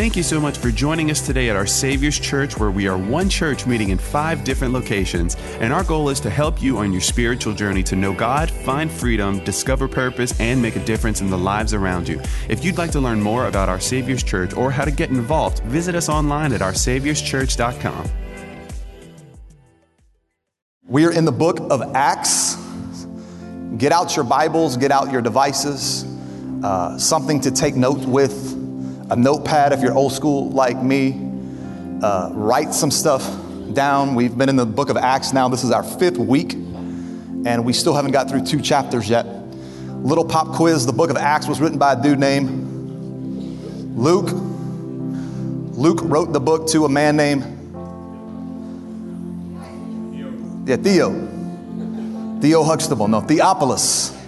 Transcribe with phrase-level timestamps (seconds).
[0.00, 2.96] Thank you so much for joining us today at our Savior's Church, where we are
[2.96, 5.36] one church meeting in five different locations.
[5.60, 8.90] And our goal is to help you on your spiritual journey to know God, find
[8.90, 12.18] freedom, discover purpose, and make a difference in the lives around you.
[12.48, 15.58] If you'd like to learn more about our Savior's Church or how to get involved,
[15.64, 18.08] visit us online at oursaviorschurch.com.
[20.88, 22.56] We are in the book of Acts.
[23.76, 26.06] Get out your Bibles, get out your devices,
[26.64, 28.56] uh, something to take note with,
[29.10, 31.28] a notepad if you're old school like me.
[32.02, 33.28] Uh, write some stuff
[33.74, 34.14] down.
[34.14, 35.48] We've been in the book of Acts now.
[35.48, 39.26] This is our fifth week, and we still haven't got through two chapters yet.
[39.26, 44.30] Little pop quiz the book of Acts was written by a dude named Luke.
[45.76, 47.42] Luke wrote the book to a man named
[50.68, 51.10] yeah, Theo.
[52.40, 54.19] Theo Huxtable, no, Theophilus.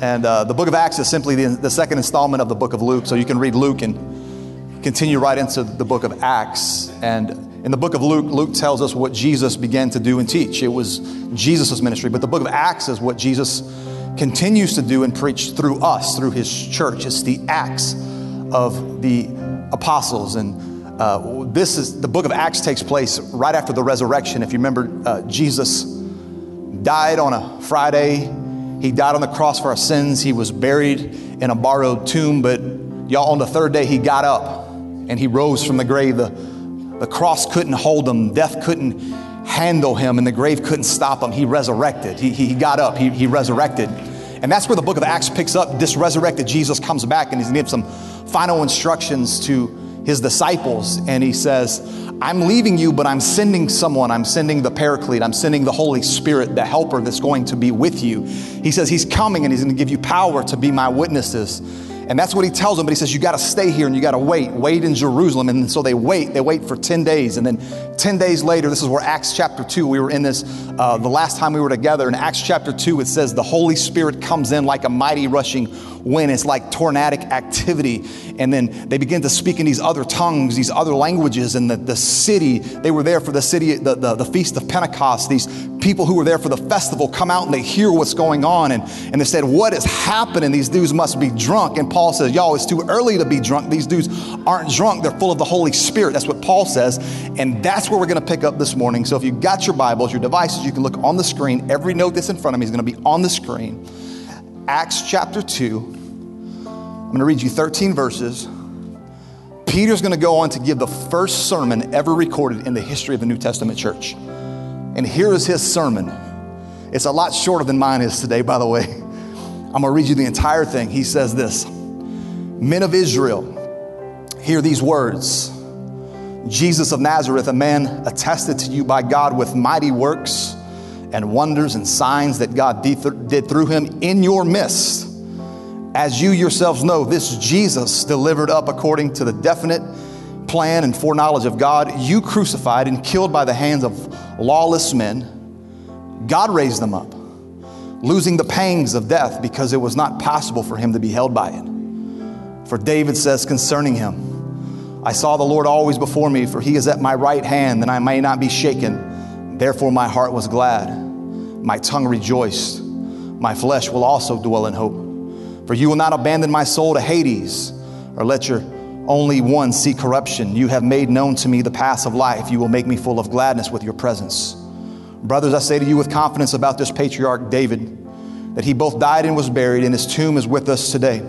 [0.00, 2.74] And uh, the book of Acts is simply the, the second installment of the book
[2.74, 3.06] of Luke.
[3.06, 6.90] So you can read Luke and continue right into the book of Acts.
[7.02, 7.30] And
[7.64, 10.62] in the book of Luke, Luke tells us what Jesus began to do and teach.
[10.62, 10.98] It was
[11.34, 12.10] Jesus' ministry.
[12.10, 13.62] But the book of Acts is what Jesus
[14.18, 17.06] continues to do and preach through us, through his church.
[17.06, 17.94] It's the Acts
[18.52, 19.28] of the
[19.72, 20.36] apostles.
[20.36, 24.42] And uh, this is the book of Acts takes place right after the resurrection.
[24.42, 25.84] If you remember, uh, Jesus
[26.82, 28.30] died on a Friday.
[28.80, 30.22] He died on the cross for our sins.
[30.22, 32.60] He was buried in a borrowed tomb, but
[33.10, 36.16] y'all, on the third day, he got up and he rose from the grave.
[36.16, 36.28] The,
[37.00, 39.00] the cross couldn't hold him, death couldn't
[39.46, 41.32] handle him, and the grave couldn't stop him.
[41.32, 42.18] He resurrected.
[42.18, 43.88] He, he got up, he, he resurrected.
[44.42, 45.78] And that's where the book of Acts picks up.
[45.78, 47.84] This resurrected Jesus comes back and he's gives some
[48.26, 50.98] final instructions to his disciples.
[51.08, 51.80] And he says,
[52.22, 54.10] I'm leaving you, but I'm sending someone.
[54.10, 55.20] I'm sending the Paraclete.
[55.20, 58.22] I'm sending the Holy Spirit, the helper that's going to be with you.
[58.22, 61.60] He says, He's coming and He's going to give you power to be my witnesses.
[62.08, 62.86] And that's what he tells them.
[62.86, 64.50] But he says, You got to stay here and you got to wait.
[64.50, 65.48] Wait in Jerusalem.
[65.48, 66.34] And so they wait.
[66.34, 67.36] They wait for 10 days.
[67.36, 67.58] And then
[67.96, 70.44] 10 days later, this is where Acts chapter 2, we were in this
[70.78, 72.06] uh, the last time we were together.
[72.06, 75.68] In Acts chapter 2, it says, The Holy Spirit comes in like a mighty rushing
[76.04, 76.30] wind.
[76.30, 78.04] It's like tornadic activity.
[78.38, 81.56] And then they begin to speak in these other tongues, these other languages.
[81.56, 84.68] And the, the city, they were there for the city, the, the, the feast of
[84.68, 85.28] Pentecost.
[85.28, 85.46] These
[85.86, 88.72] people who were there for the festival come out and they hear what's going on.
[88.72, 90.50] And, and they said, What is happening?
[90.50, 91.78] These dudes must be drunk.
[91.78, 93.70] And Paul says, Y'all, it's too early to be drunk.
[93.70, 94.08] These dudes
[94.46, 95.04] aren't drunk.
[95.04, 96.12] They're full of the Holy Spirit.
[96.12, 96.98] That's what Paul says.
[97.38, 99.04] And that's where we're going to pick up this morning.
[99.04, 101.70] So if you got your Bibles, your devices, you can look on the screen.
[101.70, 103.88] Every note that's in front of me is going to be on the screen.
[104.66, 105.78] Acts chapter 2.
[106.66, 108.48] I'm going to read you 13 verses.
[109.68, 113.14] Peter's going to go on to give the first sermon ever recorded in the history
[113.14, 114.16] of the New Testament church.
[114.96, 116.10] And here is his sermon.
[116.90, 118.84] It's a lot shorter than mine is today, by the way.
[118.84, 120.88] I'm going to read you the entire thing.
[120.88, 123.44] He says this Men of Israel,
[124.40, 125.52] hear these words
[126.48, 130.54] Jesus of Nazareth, a man attested to you by God with mighty works
[131.12, 135.08] and wonders and signs that God did through him in your midst.
[135.94, 139.82] As you yourselves know, this Jesus delivered up according to the definite
[140.48, 146.24] plan and foreknowledge of God, you crucified and killed by the hands of lawless men.
[146.26, 147.12] God raised them up,
[148.02, 151.34] losing the pangs of death because it was not possible for him to be held
[151.34, 152.68] by it.
[152.68, 156.88] For David says concerning him, I saw the Lord always before me, for he is
[156.88, 159.56] at my right hand, and I may not be shaken.
[159.56, 165.66] Therefore, my heart was glad, my tongue rejoiced, my flesh will also dwell in hope.
[165.68, 167.72] For you will not abandon my soul to Hades,
[168.16, 168.60] or let your
[169.08, 170.56] only one see corruption.
[170.56, 172.50] You have made known to me the paths of life.
[172.50, 174.54] You will make me full of gladness with your presence.
[175.22, 178.04] Brothers, I say to you with confidence about this patriarch David,
[178.54, 181.22] that he both died and was buried, and his tomb is with us today.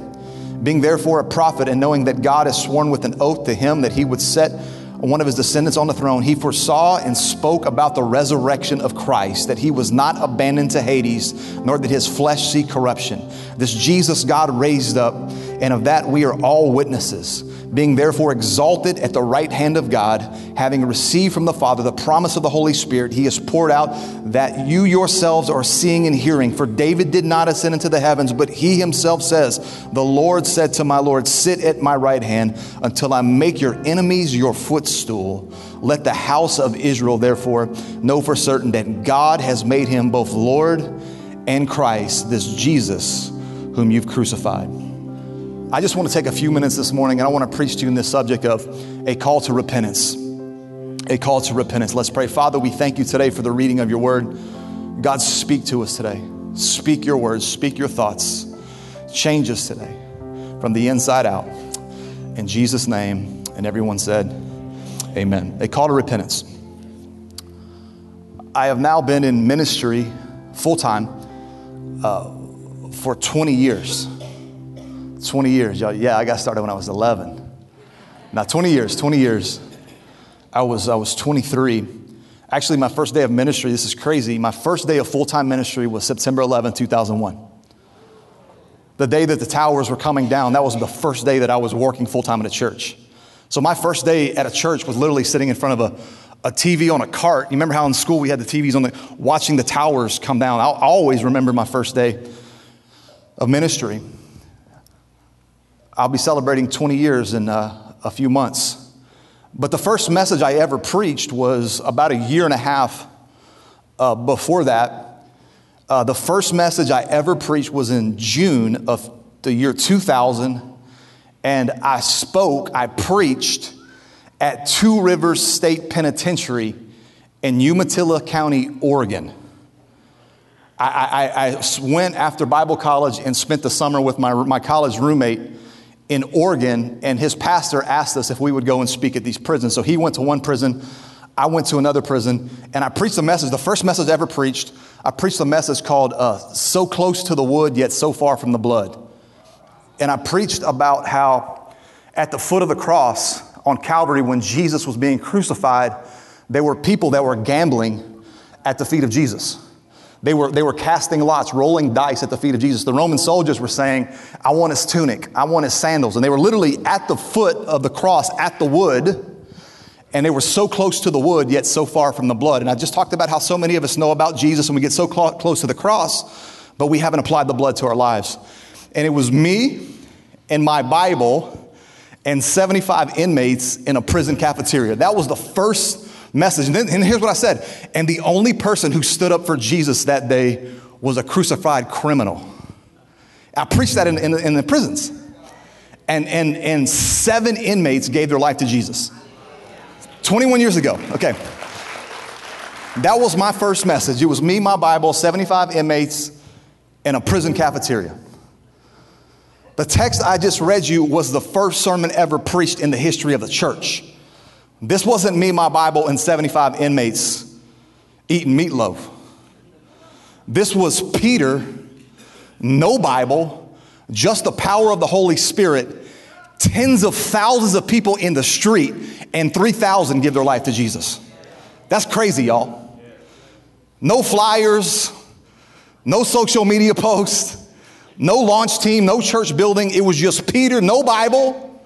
[0.61, 3.81] Being therefore a prophet, and knowing that God has sworn with an oath to him
[3.81, 4.51] that he would set
[4.97, 8.95] one of his descendants on the throne, he foresaw and spoke about the resurrection of
[8.95, 13.21] Christ, that he was not abandoned to Hades, nor did his flesh see corruption.
[13.57, 15.13] This Jesus God raised up,
[15.61, 17.43] and of that we are all witnesses
[17.73, 20.21] being therefore exalted at the right hand of God,
[20.55, 23.87] having received from the Father the promise of the Holy Spirit, he has poured out
[24.31, 26.55] that you yourselves are seeing and hearing.
[26.55, 29.59] For David did not ascend into the heavens, but he himself says,
[29.91, 33.75] The Lord said to my Lord, Sit at my right hand until I make your
[33.85, 35.53] enemies your footstool.
[35.81, 37.67] Let the house of Israel therefore
[38.01, 40.81] know for certain that God has made him both Lord
[41.47, 44.86] and Christ, this Jesus whom you've crucified.
[45.69, 47.75] I just want to take a few minutes this morning and I want to preach
[47.75, 48.65] to you in this subject of
[49.05, 50.15] a call to repentance.
[51.09, 51.93] A call to repentance.
[51.93, 52.27] Let's pray.
[52.27, 54.37] Father, we thank you today for the reading of your word.
[55.01, 56.23] God, speak to us today.
[56.53, 58.45] Speak your words, speak your thoughts.
[59.13, 59.93] Change us today
[60.61, 61.45] from the inside out.
[62.37, 64.27] In Jesus' name, And everyone said,
[65.17, 65.57] Amen.
[65.59, 66.45] A call to repentance.
[68.55, 70.09] I have now been in ministry
[70.53, 71.09] full time
[72.05, 72.31] uh,
[72.93, 74.07] for 20 years.
[75.25, 75.79] 20 years.
[75.79, 77.47] Yeah, I got started when I was 11.
[78.33, 79.59] Now, 20 years, 20 years.
[80.51, 81.87] I was, I was 23.
[82.49, 84.37] Actually, my first day of ministry, this is crazy.
[84.37, 87.37] My first day of full time ministry was September 11, 2001.
[88.97, 91.57] The day that the towers were coming down, that was the first day that I
[91.57, 92.97] was working full time at a church.
[93.49, 96.51] So, my first day at a church was literally sitting in front of a, a
[96.51, 97.51] TV on a cart.
[97.51, 100.39] You remember how in school we had the TVs on the, watching the towers come
[100.39, 100.59] down?
[100.59, 102.27] I always remember my first day
[103.37, 104.01] of ministry.
[105.97, 108.91] I'll be celebrating 20 years in uh, a few months.
[109.55, 113.07] But the first message I ever preached was about a year and a half
[113.97, 115.25] uh, before that.
[115.89, 119.09] Uh, the first message I ever preached was in June of
[119.41, 120.61] the year 2000.
[121.43, 123.73] And I spoke, I preached
[124.39, 126.75] at Two Rivers State Penitentiary
[127.41, 129.33] in Umatilla County, Oregon.
[130.77, 134.99] I, I, I, went after Bible college and spent the summer with my, my college
[134.99, 135.57] roommate
[136.09, 139.37] in Oregon, and his pastor asked us if we would go and speak at these
[139.37, 139.73] prisons.
[139.73, 140.81] So he went to one prison,
[141.37, 144.25] I went to another prison, and I preached a message, the first message I ever
[144.25, 144.73] preached.
[145.05, 148.51] I preached a message called uh, So Close to the Wood, Yet So Far from
[148.51, 148.97] the Blood.
[149.99, 151.75] And I preached about how
[152.15, 155.95] at the foot of the cross on Calvary, when Jesus was being crucified,
[156.49, 158.23] there were people that were gambling
[158.65, 159.63] at the feet of Jesus.
[160.23, 162.83] They were, they were casting lots, rolling dice at the feet of Jesus.
[162.83, 164.07] The Roman soldiers were saying,
[164.41, 166.15] I want his tunic, I want his sandals.
[166.15, 169.37] And they were literally at the foot of the cross, at the wood,
[170.13, 172.61] and they were so close to the wood, yet so far from the blood.
[172.61, 174.81] And I just talked about how so many of us know about Jesus and we
[174.81, 177.95] get so cl- close to the cross, but we haven't applied the blood to our
[177.95, 178.37] lives.
[178.93, 179.93] And it was me
[180.49, 181.75] and my Bible
[182.25, 184.95] and 75 inmates in a prison cafeteria.
[184.95, 186.67] That was the first message.
[186.67, 187.65] And, then, and here's what I said.
[187.93, 192.45] And the only person who stood up for Jesus that day was a crucified criminal.
[193.55, 195.11] I preached that in, in, in the prisons.
[196.07, 199.11] And, and, and seven inmates gave their life to Jesus.
[200.23, 200.99] 21 years ago.
[201.11, 201.33] Okay.
[202.97, 204.21] That was my first message.
[204.21, 206.31] It was me, my Bible, 75 inmates
[207.05, 208.17] in a prison cafeteria.
[209.75, 213.33] The text I just read you was the first sermon ever preached in the history
[213.33, 214.03] of the church.
[214.81, 217.55] This wasn't me, my Bible, and 75 inmates
[218.29, 218.99] eating meatloaf.
[220.47, 221.65] This was Peter,
[222.59, 223.75] no Bible,
[224.11, 226.05] just the power of the Holy Spirit,
[226.59, 228.93] tens of thousands of people in the street,
[229.33, 231.19] and 3,000 give their life to Jesus.
[231.89, 233.01] That's crazy, y'all.
[233.99, 235.11] No flyers,
[236.05, 237.67] no social media posts,
[238.17, 239.91] no launch team, no church building.
[239.91, 241.81] It was just Peter, no Bible,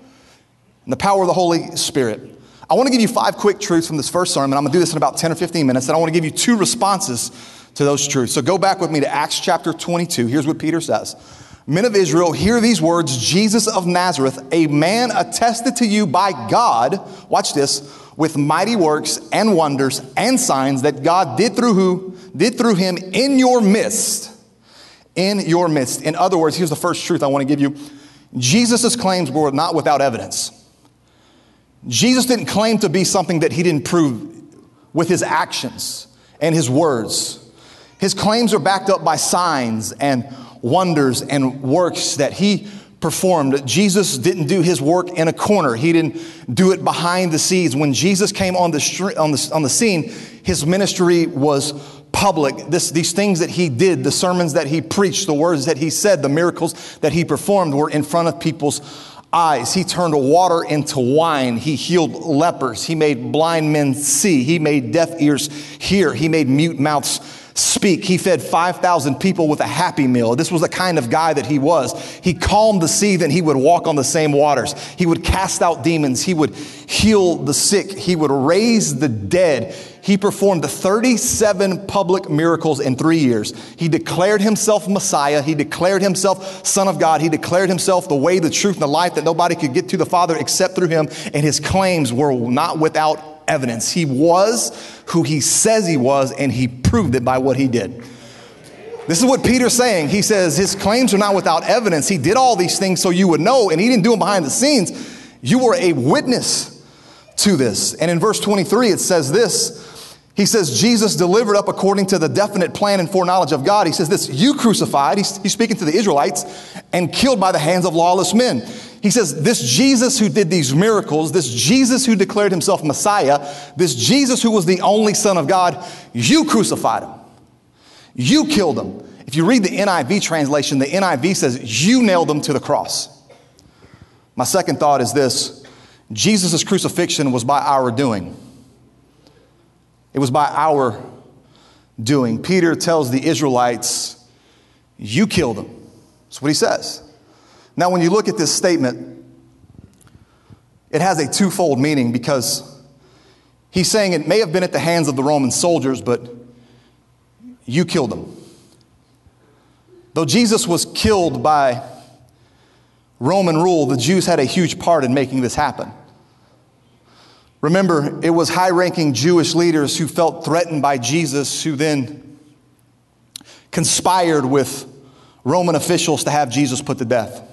[0.86, 2.41] and the power of the Holy Spirit.
[2.72, 4.58] I want to give you five quick truths from this first sermon.
[4.58, 6.14] I'm going to do this in about 10 or 15 minutes, and I want to
[6.14, 7.30] give you two responses
[7.76, 8.32] to those truths.
[8.32, 10.28] So go back with me to Acts chapter 22.
[10.28, 11.18] Here's what Peter says
[11.68, 16.32] Men of Israel, hear these words Jesus of Nazareth, a man attested to you by
[16.50, 16.98] God,
[17.30, 17.82] watch this,
[18.16, 22.18] with mighty works and wonders and signs that God did through who?
[22.34, 24.32] Did through him in your midst.
[25.18, 26.04] In your midst.
[26.04, 27.76] In other words, here's the first truth I want to give you
[28.38, 30.61] Jesus' claims were not without evidence.
[31.88, 34.30] Jesus didn't claim to be something that he didn't prove
[34.94, 36.08] with his actions
[36.40, 37.38] and his words.
[38.00, 40.28] His claims are backed up by signs and
[40.62, 42.68] wonders and works that he
[43.00, 43.66] performed.
[43.68, 45.76] Jesus didn't do his work in a corner.
[45.76, 46.22] He didn't
[46.54, 47.76] do it behind the scenes.
[47.76, 50.12] When Jesus came on the, on the, on the scene,
[50.44, 51.74] his ministry was
[52.12, 52.56] public.
[52.68, 55.90] This, these things that he did, the sermons that he preached, the words that he
[55.90, 58.80] said, the miracles that he performed were in front of people's
[59.34, 59.74] eyes.
[59.74, 61.58] He turned water into wine.
[61.58, 62.84] He healed lepers.
[62.84, 64.44] He made blind men see.
[64.44, 65.48] He made deaf ears
[65.80, 66.14] hear.
[66.14, 67.20] He made mute mouths
[67.54, 68.04] speak.
[68.04, 70.36] He fed 5,000 people with a happy meal.
[70.36, 72.20] This was the kind of guy that he was.
[72.24, 74.74] He calmed the sea, then he would walk on the same waters.
[74.98, 76.22] He would cast out demons.
[76.22, 77.92] He would heal the sick.
[77.92, 79.76] He would raise the dead.
[80.02, 83.54] He performed the 37 public miracles in three years.
[83.76, 85.42] He declared himself Messiah.
[85.44, 87.22] He declared himself Son of God.
[87.22, 89.98] He declared himself the way, the truth, and the life that nobody could get to
[89.98, 91.08] the Father except through him.
[91.34, 93.92] And his claims were not without evidence.
[93.92, 98.04] He was who he says he was, and he proved it by what he did.
[99.08, 100.10] This is what Peter's saying.
[100.10, 102.08] He says his claims are not without evidence.
[102.08, 104.46] He did all these things so you would know, and he didn't do them behind
[104.46, 104.92] the scenes.
[105.42, 106.84] You were a witness
[107.38, 107.94] to this.
[107.96, 109.91] And in verse 23, it says this.
[110.36, 113.86] He says, Jesus delivered up according to the definite plan and foreknowledge of God.
[113.86, 117.60] He says this, you crucified, he's, he's speaking to the Israelites, and killed by the
[117.60, 118.66] hands of lawless men.
[119.02, 123.96] He says, This Jesus who did these miracles, this Jesus who declared himself Messiah, this
[123.96, 125.84] Jesus who was the only Son of God,
[126.14, 127.12] you crucified him.
[128.14, 129.04] You killed him.
[129.26, 133.10] If you read the NIV translation, the NIV says, You nailed him to the cross.
[134.36, 135.66] My second thought is this
[136.12, 138.36] Jesus' crucifixion was by our doing.
[140.14, 141.02] It was by our
[142.02, 142.42] doing.
[142.42, 144.24] Peter tells the Israelites,
[144.98, 145.68] You killed him.
[146.28, 147.04] That's what he says.
[147.76, 149.24] Now, when you look at this statement,
[150.90, 152.82] it has a twofold meaning because
[153.70, 156.30] he's saying it may have been at the hands of the Roman soldiers, but
[157.66, 158.36] you killed them.
[160.14, 161.88] Though Jesus was killed by
[163.20, 165.92] Roman rule, the Jews had a huge part in making this happen.
[167.62, 172.40] Remember, it was high ranking Jewish leaders who felt threatened by Jesus, who then
[173.70, 174.88] conspired with
[175.44, 177.48] Roman officials to have Jesus put to death.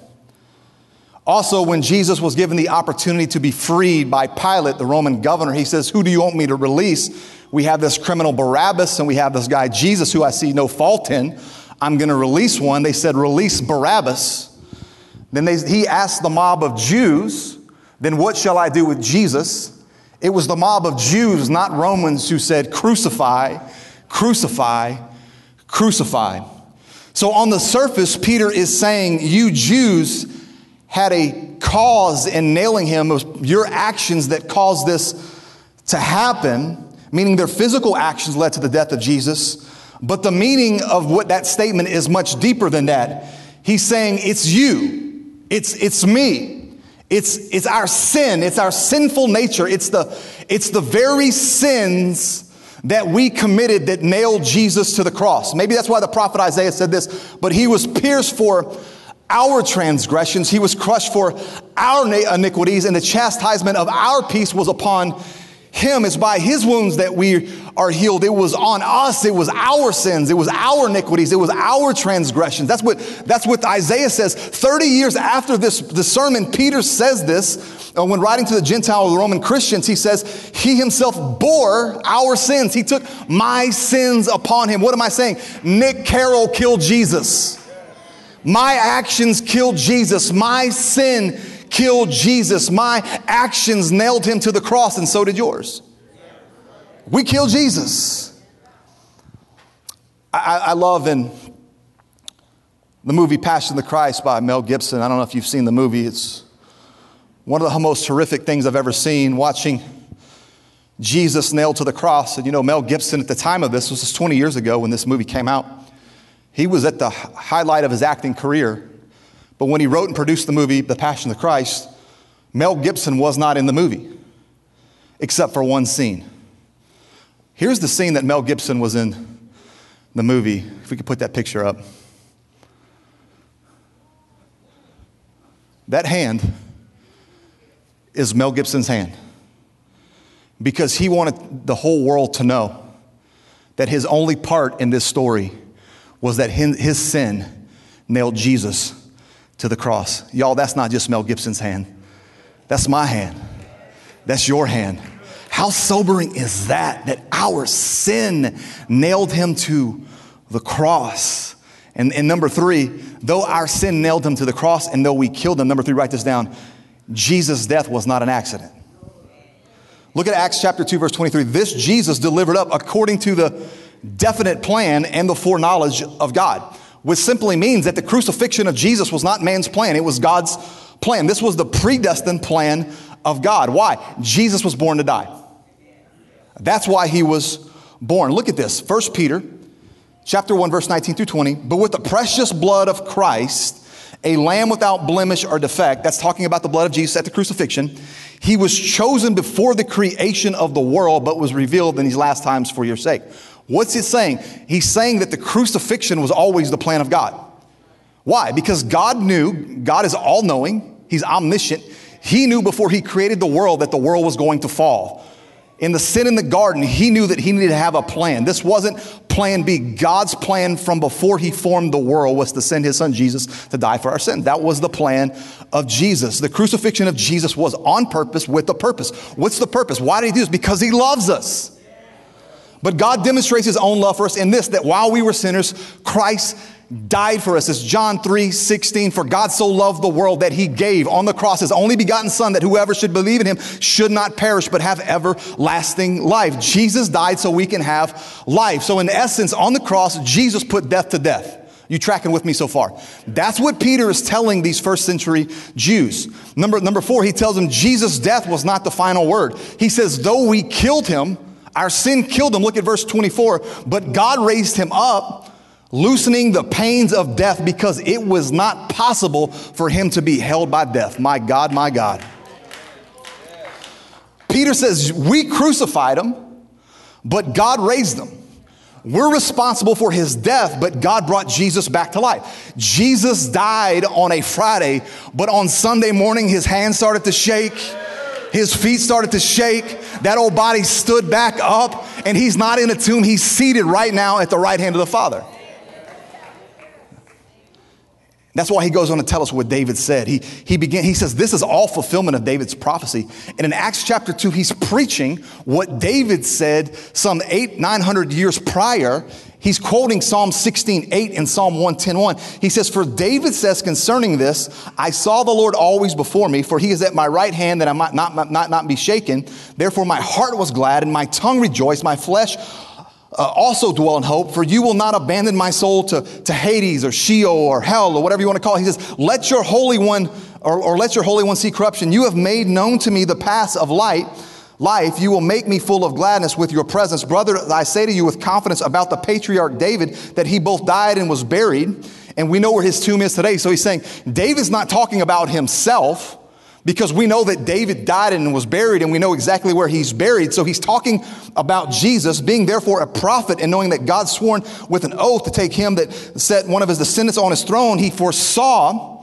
[1.25, 5.53] Also, when Jesus was given the opportunity to be freed by Pilate, the Roman governor,
[5.53, 7.31] he says, Who do you want me to release?
[7.51, 10.67] We have this criminal Barabbas and we have this guy Jesus who I see no
[10.67, 11.39] fault in.
[11.79, 12.81] I'm going to release one.
[12.81, 14.57] They said, Release Barabbas.
[15.31, 17.59] Then they, he asked the mob of Jews,
[18.01, 19.78] Then what shall I do with Jesus?
[20.21, 23.57] It was the mob of Jews, not Romans, who said, Crucify,
[24.09, 24.97] crucify,
[25.67, 26.41] crucify.
[27.13, 30.25] So on the surface, Peter is saying, You Jews
[30.87, 33.11] had a cause in nailing him,
[33.41, 35.13] your actions that caused this
[35.87, 39.65] to happen, meaning their physical actions led to the death of Jesus.
[40.01, 43.25] But the meaning of what that statement is much deeper than that.
[43.63, 46.58] He's saying, It's you, it's, it's me.
[47.09, 48.43] It's, it's our sin.
[48.43, 49.67] It's our sinful nature.
[49.67, 50.15] It's the,
[50.47, 52.45] it's the very sins
[52.83, 55.53] that we committed that nailed Jesus to the cross.
[55.53, 58.77] Maybe that's why the prophet Isaiah said this, but he was pierced for
[59.29, 60.49] our transgressions.
[60.49, 61.37] He was crushed for
[61.77, 65.21] our iniquities and the chastisement of our peace was upon
[65.79, 66.05] him.
[66.05, 68.23] It's by his wounds that we are healed.
[68.23, 69.25] It was on us.
[69.25, 70.29] It was our sins.
[70.29, 71.31] It was our iniquities.
[71.31, 72.67] It was our transgressions.
[72.67, 74.35] That's what, that's what Isaiah says.
[74.35, 75.79] 30 years after this,
[76.11, 79.87] sermon, Peter says this uh, when writing to the Gentile Roman Christians.
[79.87, 82.73] He says, He himself bore our sins.
[82.73, 84.81] He took my sins upon him.
[84.81, 85.37] What am I saying?
[85.63, 87.57] Nick Carroll killed Jesus.
[88.43, 90.31] My actions killed Jesus.
[90.31, 92.69] My sin killed Jesus.
[92.69, 95.81] My actions nailed him to the cross, and so did yours.
[97.07, 98.39] We killed Jesus.
[100.33, 101.31] I, I love in
[103.03, 105.01] the movie Passion of the Christ by Mel Gibson.
[105.01, 106.05] I don't know if you've seen the movie.
[106.05, 106.43] It's
[107.45, 109.81] one of the most horrific things I've ever seen watching
[110.99, 112.37] Jesus nailed to the cross.
[112.37, 114.79] And you know, Mel Gibson at the time of this, this was 20 years ago
[114.79, 115.65] when this movie came out.
[116.51, 118.88] He was at the highlight of his acting career.
[119.59, 121.87] But when he wrote and produced the movie, The Passion of the Christ,
[122.53, 124.09] Mel Gibson was not in the movie,
[125.19, 126.27] except for one scene.
[127.53, 129.49] Here's the scene that Mel Gibson was in
[130.15, 130.59] the movie.
[130.81, 131.77] If we could put that picture up.
[135.89, 136.53] That hand
[138.13, 139.11] is Mel Gibson's hand
[140.61, 142.85] because he wanted the whole world to know
[143.75, 145.51] that his only part in this story
[146.21, 147.67] was that his sin
[148.07, 148.98] nailed Jesus
[149.59, 150.33] to the cross.
[150.33, 151.85] Y'all, that's not just Mel Gibson's hand.
[152.67, 153.39] That's my hand.
[154.25, 154.99] That's your hand.
[155.49, 157.05] How sobering is that?
[157.05, 160.01] That our sin nailed him to
[160.49, 161.55] the cross.
[161.95, 162.85] And, and number three,
[163.21, 165.93] though our sin nailed him to the cross and though we killed him, number three,
[165.93, 166.55] write this down
[167.11, 168.71] Jesus' death was not an accident.
[170.13, 171.43] Look at Acts chapter 2, verse 23.
[171.43, 173.69] This Jesus delivered up according to the
[174.15, 179.11] definite plan and the foreknowledge of God which simply means that the crucifixion of Jesus
[179.11, 180.57] was not man's plan, it was God's
[181.01, 181.27] plan.
[181.27, 183.69] This was the predestined plan of God.
[183.69, 184.15] Why?
[184.21, 185.35] Jesus was born to die.
[186.59, 187.57] That's why he was
[188.01, 188.31] born.
[188.31, 188.81] Look at this.
[188.81, 189.43] 1 Peter
[190.25, 193.87] chapter 1 verse 19 through 20, but with the precious blood of Christ,
[194.23, 197.31] a lamb without blemish or defect, that's talking about the blood of Jesus at the
[197.31, 197.97] crucifixion.
[198.41, 202.43] He was chosen before the creation of the world, but was revealed in these last
[202.43, 203.21] times for your sake.
[203.69, 204.39] What's he saying?
[204.67, 207.39] He's saying that the crucifixion was always the plan of God.
[208.23, 208.51] Why?
[208.51, 211.83] Because God knew, God is all knowing, He's omniscient.
[212.21, 215.23] He knew before He created the world that the world was going to fall.
[215.77, 218.43] In the sin in the garden, He knew that He needed to have a plan.
[218.43, 218.97] This wasn't
[219.29, 219.77] plan B.
[219.77, 223.77] God's plan from before He formed the world was to send His Son Jesus to
[223.77, 224.43] die for our sin.
[224.43, 225.35] That was the plan
[225.71, 226.39] of Jesus.
[226.39, 229.11] The crucifixion of Jesus was on purpose with a purpose.
[229.35, 230.01] What's the purpose?
[230.01, 230.49] Why did He do this?
[230.49, 231.78] Because He loves us.
[232.81, 235.73] But God demonstrates his own love for us in this that while we were sinners,
[236.03, 236.57] Christ
[237.07, 237.69] died for us.
[237.69, 239.11] It's John 3 16.
[239.11, 242.29] For God so loved the world that he gave on the cross his only begotten
[242.29, 246.59] Son, that whoever should believe in him should not perish, but have everlasting life.
[246.59, 248.83] Jesus died so we can have life.
[248.83, 251.57] So, in essence, on the cross, Jesus put death to death.
[251.89, 252.95] You tracking with me so far?
[253.27, 256.27] That's what Peter is telling these first century Jews.
[256.55, 259.57] Number, number four, he tells them Jesus' death was not the final word.
[259.79, 261.39] He says, though we killed him,
[261.79, 262.61] our sin killed him.
[262.61, 263.61] Look at verse 24.
[263.87, 265.49] But God raised him up,
[265.93, 270.69] loosening the pains of death because it was not possible for him to be held
[270.69, 271.19] by death.
[271.19, 272.21] My God, my God.
[274.49, 276.35] Peter says, We crucified him,
[277.23, 278.27] but God raised him.
[279.05, 282.73] We're responsible for his death, but God brought Jesus back to life.
[282.75, 285.01] Jesus died on a Friday,
[285.33, 287.95] but on Sunday morning, his hands started to shake.
[288.51, 289.85] His feet started to shake.
[290.21, 293.23] That old body stood back up, and he's not in a tomb.
[293.23, 295.43] He's seated right now at the right hand of the Father.
[298.55, 300.27] That's why he goes on to tell us what David said.
[300.27, 303.27] He, he, began, he says, This is all fulfillment of David's prophecy.
[303.49, 309.25] And in Acts chapter 2, he's preaching what David said some eight, 900 years prior.
[309.61, 312.37] He's quoting Psalm 16, 8 and Psalm 110, 1.
[312.61, 316.79] He says, For David says concerning this, I saw the Lord always before me, for
[316.79, 319.45] he is at my right hand that I might not, not, not be shaken.
[319.75, 322.55] Therefore my heart was glad and my tongue rejoiced, my flesh
[323.37, 327.05] uh, also dwell in hope, for you will not abandon my soul to, to Hades
[327.05, 328.79] or Sheol or hell or whatever you want to call it.
[328.79, 330.29] He says, Let your Holy One,
[330.61, 332.11] or, or let your Holy One see corruption.
[332.11, 334.25] You have made known to me the paths of light.
[334.81, 337.25] Life, you will make me full of gladness with your presence.
[337.25, 341.17] Brother, I say to you with confidence about the patriarch David that he both died
[341.17, 342.07] and was buried,
[342.37, 343.57] and we know where his tomb is today.
[343.57, 346.37] So he's saying David's not talking about himself
[346.85, 350.13] because we know that David died and was buried, and we know exactly where he's
[350.13, 350.53] buried.
[350.53, 351.25] So he's talking
[351.57, 355.51] about Jesus being therefore a prophet and knowing that God sworn with an oath to
[355.51, 357.97] take him that set one of his descendants on his throne.
[357.97, 359.18] He foresaw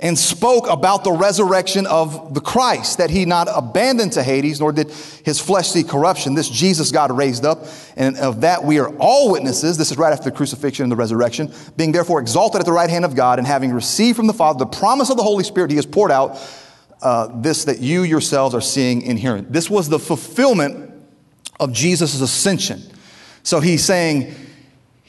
[0.00, 4.70] and spoke about the resurrection of the Christ, that he not abandoned to Hades, nor
[4.70, 4.90] did
[5.24, 6.34] his flesh see corruption.
[6.34, 7.64] This Jesus God raised up,
[7.96, 9.76] and of that we are all witnesses.
[9.76, 12.90] This is right after the crucifixion and the resurrection, being therefore exalted at the right
[12.90, 15.70] hand of God, and having received from the Father the promise of the Holy Spirit,
[15.70, 16.38] he has poured out
[17.02, 19.46] uh, this that you yourselves are seeing and hearing.
[19.50, 20.92] This was the fulfillment
[21.58, 22.82] of Jesus' ascension.
[23.42, 24.34] So he's saying,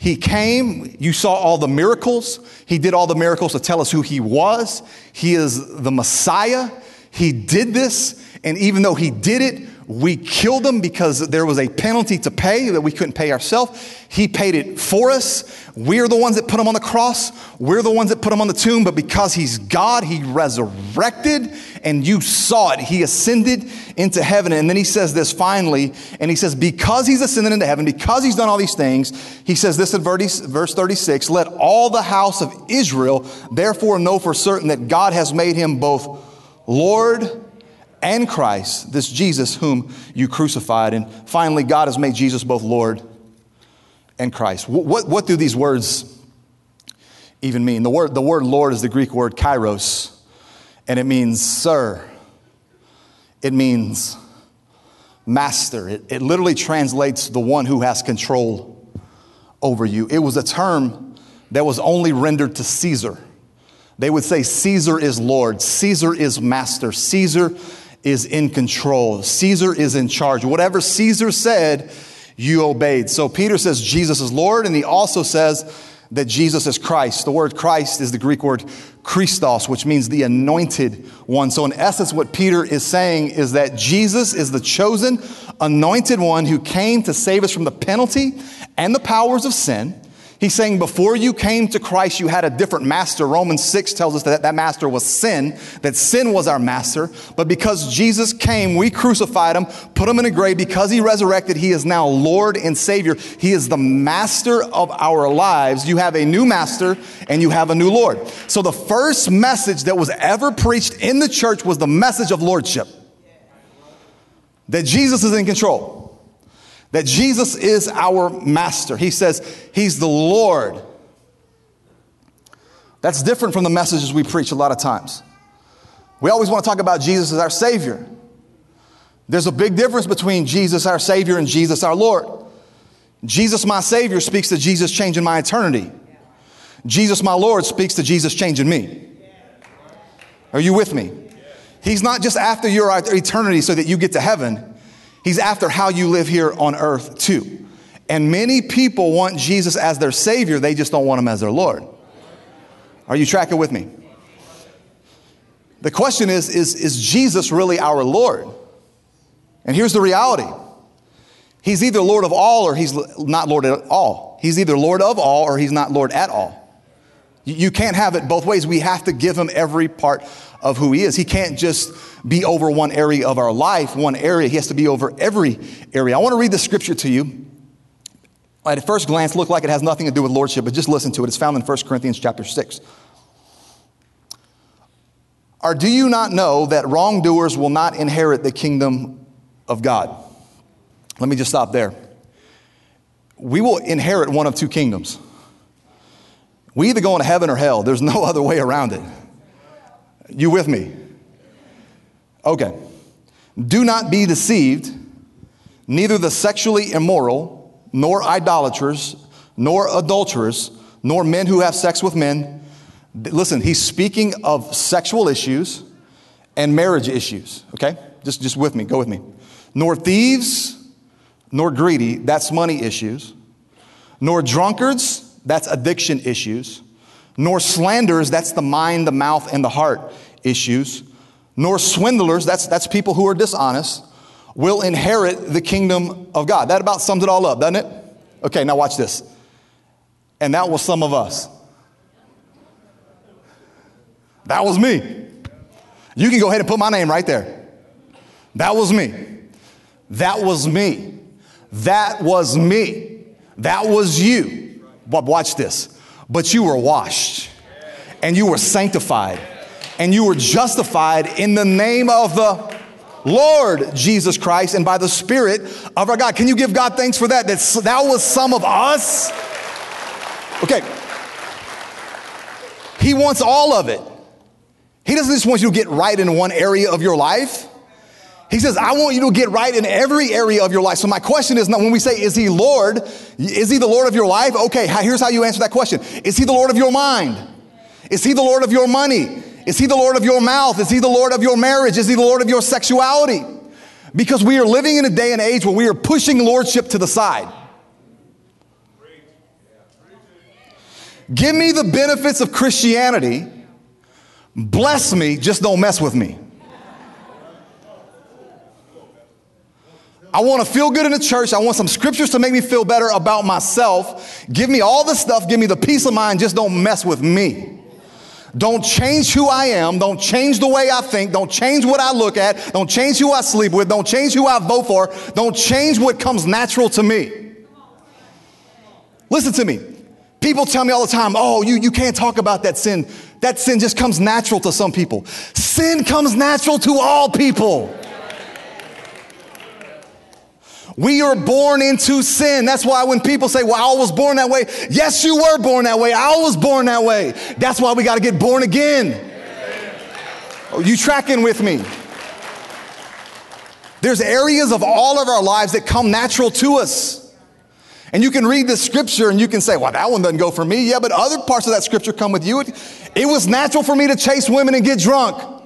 [0.01, 2.39] He came, you saw all the miracles.
[2.65, 4.81] He did all the miracles to tell us who He was.
[5.12, 6.69] He is the Messiah.
[7.12, 11.58] He did this, and even though He did it, we killed him because there was
[11.58, 14.06] a penalty to pay that we couldn't pay ourselves.
[14.08, 15.67] He paid it for us.
[15.75, 17.32] We're the ones that put him on the cross.
[17.58, 18.84] We're the ones that put him on the tomb.
[18.84, 21.52] But because he's God, he resurrected
[21.84, 22.80] and you saw it.
[22.82, 23.65] He ascended
[23.97, 24.54] into heaven.
[24.54, 28.23] And then he says this finally, and he says, because he's ascended into heaven, because
[28.23, 32.43] he's done all these things, he says this in verse 36 let all the house
[32.43, 33.21] of Israel
[33.52, 36.28] therefore know for certain that God has made him both
[36.67, 37.48] Lord
[38.01, 40.93] and Christ, this Jesus whom you crucified.
[40.93, 43.01] And finally, God has made Jesus both Lord
[44.17, 44.67] and Christ.
[44.67, 46.19] What, what, do these words
[47.41, 47.83] even mean?
[47.83, 50.15] The word, the word Lord is the Greek word kyrios,
[50.88, 52.07] and it means sir.
[53.41, 54.17] It means
[55.25, 55.88] master.
[55.88, 58.75] It, it literally translates the one who has control
[59.62, 60.07] over you.
[60.09, 61.15] It was a term
[61.51, 63.17] that was only rendered to Caesar.
[63.97, 67.55] They would say Caesar is Lord, Caesar is master, Caesar
[68.03, 69.23] is in control.
[69.23, 70.45] Caesar is in charge.
[70.45, 71.91] Whatever Caesar said,
[72.35, 73.09] you obeyed.
[73.09, 77.25] So Peter says Jesus is Lord, and he also says that Jesus is Christ.
[77.25, 78.63] The word Christ is the Greek word
[79.03, 81.51] Christos, which means the anointed one.
[81.51, 85.21] So, in essence, what Peter is saying is that Jesus is the chosen,
[85.59, 88.39] anointed one who came to save us from the penalty
[88.77, 89.98] and the powers of sin.
[90.39, 93.28] He's saying before you came to Christ, you had a different master.
[93.28, 97.10] Romans 6 tells us that that master was sin, that sin was our master.
[97.36, 100.58] But because Jesus came, we crucified him, put him in a grave.
[100.58, 103.15] Because he resurrected, he is now Lord and Savior.
[103.15, 105.86] He is the master of our lives.
[105.86, 106.95] You have a new master
[107.28, 108.25] and you have a new Lord.
[108.47, 112.41] So the first message that was ever preached in the church was the message of
[112.41, 112.88] lordship.
[114.69, 115.98] That Jesus is in control
[116.91, 118.97] that Jesus is our master.
[118.97, 120.82] He says he's the Lord.
[123.02, 125.23] That's different from the messages we preach a lot of times.
[126.19, 128.06] We always want to talk about Jesus as our Savior.
[129.30, 132.25] There's a big difference between Jesus, our Savior, and Jesus, our Lord.
[133.23, 135.91] Jesus, my Savior, speaks to Jesus changing my eternity.
[136.86, 139.08] Jesus, my Lord, speaks to Jesus changing me.
[140.52, 141.12] Are you with me?
[141.84, 144.68] He's not just after your eternity so that you get to heaven.
[145.23, 147.65] He's after how you live here on earth too.
[148.08, 151.51] And many people want Jesus as their Savior, they just don't want Him as their
[151.51, 151.84] Lord.
[153.08, 153.89] Are you tracking with me?
[155.82, 158.47] The question is is, is Jesus really our Lord?
[159.65, 160.47] And here's the reality
[161.62, 164.39] He's either Lord of all or He's not Lord at all.
[164.41, 166.55] He's either Lord of all or He's not Lord at all.
[167.45, 168.67] You can't have it both ways.
[168.67, 170.23] We have to give Him every part
[170.62, 171.15] of who He is.
[171.15, 171.93] He can't just
[172.28, 174.48] be over one area of our life, one area.
[174.48, 175.60] He has to be over every
[175.93, 176.15] area.
[176.15, 177.45] I want to read the scripture to you.
[178.65, 181.12] At first glance, look like it has nothing to do with lordship, but just listen
[181.13, 181.28] to it.
[181.28, 182.82] It's found in 1 Corinthians chapter 6.
[185.62, 189.26] Or do you not know that wrongdoers will not inherit the kingdom
[189.67, 190.15] of God?
[191.19, 191.93] Let me just stop there.
[193.38, 195.17] We will inherit one of two kingdoms.
[196.76, 197.84] We either go into heaven or hell.
[197.84, 199.02] There's no other way around it.
[200.29, 200.95] You with me?
[202.45, 202.77] Okay.
[203.57, 204.95] Do not be deceived.
[205.87, 207.59] Neither the sexually immoral,
[207.91, 209.15] nor idolaters,
[209.57, 210.71] nor adulterers,
[211.03, 212.63] nor men who have sex with men.
[213.15, 215.83] Listen, he's speaking of sexual issues
[216.55, 217.97] and marriage issues, okay?
[218.23, 219.21] Just, just with me, go with me.
[219.73, 220.87] Nor thieves,
[221.51, 223.33] nor greedy, that's money issues,
[224.21, 226.81] nor drunkards, that's addiction issues,
[227.39, 230.12] nor slanderers, that's the mind, the mouth, and the heart
[230.43, 231.04] issues,
[231.56, 234.04] nor swindlers, that's, that's people who are dishonest,
[234.56, 236.69] will inherit the kingdom of God.
[236.69, 237.86] That about sums it all up, doesn't it?
[238.43, 239.23] Okay, now watch this.
[240.41, 241.47] And that was some of us.
[244.45, 245.28] That was me.
[246.17, 247.69] You can go ahead and put my name right there.
[248.56, 249.13] That was me.
[250.10, 251.19] That was me.
[251.71, 253.23] That was me.
[253.60, 254.86] That was you.
[255.08, 255.95] But watch this.
[256.29, 257.49] But you were washed
[258.21, 259.39] and you were sanctified
[259.97, 262.79] and you were justified in the name of the
[263.25, 265.61] Lord Jesus Christ and by the Spirit
[265.97, 266.35] of our God.
[266.35, 267.47] Can you give God thanks for that?
[267.47, 269.31] That, that was some of us.
[270.63, 270.81] Okay.
[272.99, 274.01] He wants all of it.
[275.05, 277.68] He doesn't just want you to get right in one area of your life.
[278.49, 280.97] He says, I want you to get right in every area of your life.
[280.97, 282.97] So my question is not when we say, is he Lord?
[283.38, 284.55] Is he the Lord of your life?
[284.55, 286.01] Okay, here's how you answer that question.
[286.23, 287.38] Is he the Lord of your mind?
[288.09, 289.43] Is he the Lord of your money?
[289.67, 290.79] Is he the Lord of your mouth?
[290.79, 291.97] Is he the Lord of your marriage?
[291.97, 293.41] Is he the Lord of your sexuality?
[294.15, 296.97] Because we are living in a day and age where we are pushing lordship to
[296.97, 297.53] the side.
[301.31, 303.45] Give me the benefits of Christianity.
[304.55, 306.39] Bless me, just don't mess with me.
[310.33, 311.53] I want to feel good in the church.
[311.53, 314.45] I want some scriptures to make me feel better about myself.
[314.51, 315.47] Give me all the stuff.
[315.49, 316.39] Give me the peace of mind.
[316.39, 317.79] Just don't mess with me.
[318.57, 319.99] Don't change who I am.
[319.99, 321.31] Don't change the way I think.
[321.31, 322.73] Don't change what I look at.
[322.73, 323.89] Don't change who I sleep with.
[323.89, 325.13] Don't change who I vote for.
[325.33, 327.31] Don't change what comes natural to me.
[329.29, 329.79] Listen to me.
[330.41, 333.07] People tell me all the time, oh, you, you can't talk about that sin.
[333.41, 335.25] That sin just comes natural to some people.
[335.25, 337.95] Sin comes natural to all people.
[340.99, 342.65] We are born into sin.
[342.65, 345.85] That's why when people say, Well, I was born that way, yes, you were born
[345.85, 346.12] that way.
[346.12, 347.31] I was born that way.
[347.57, 349.31] That's why we got to get born again.
[350.73, 351.81] Are you tracking with me?
[354.01, 357.33] There's areas of all of our lives that come natural to us.
[358.12, 360.51] And you can read the scripture and you can say, well, that one doesn't go
[360.51, 360.89] for me.
[360.89, 362.59] Yeah, but other parts of that scripture come with you.
[362.59, 365.63] It, it was natural for me to chase women and get drunk.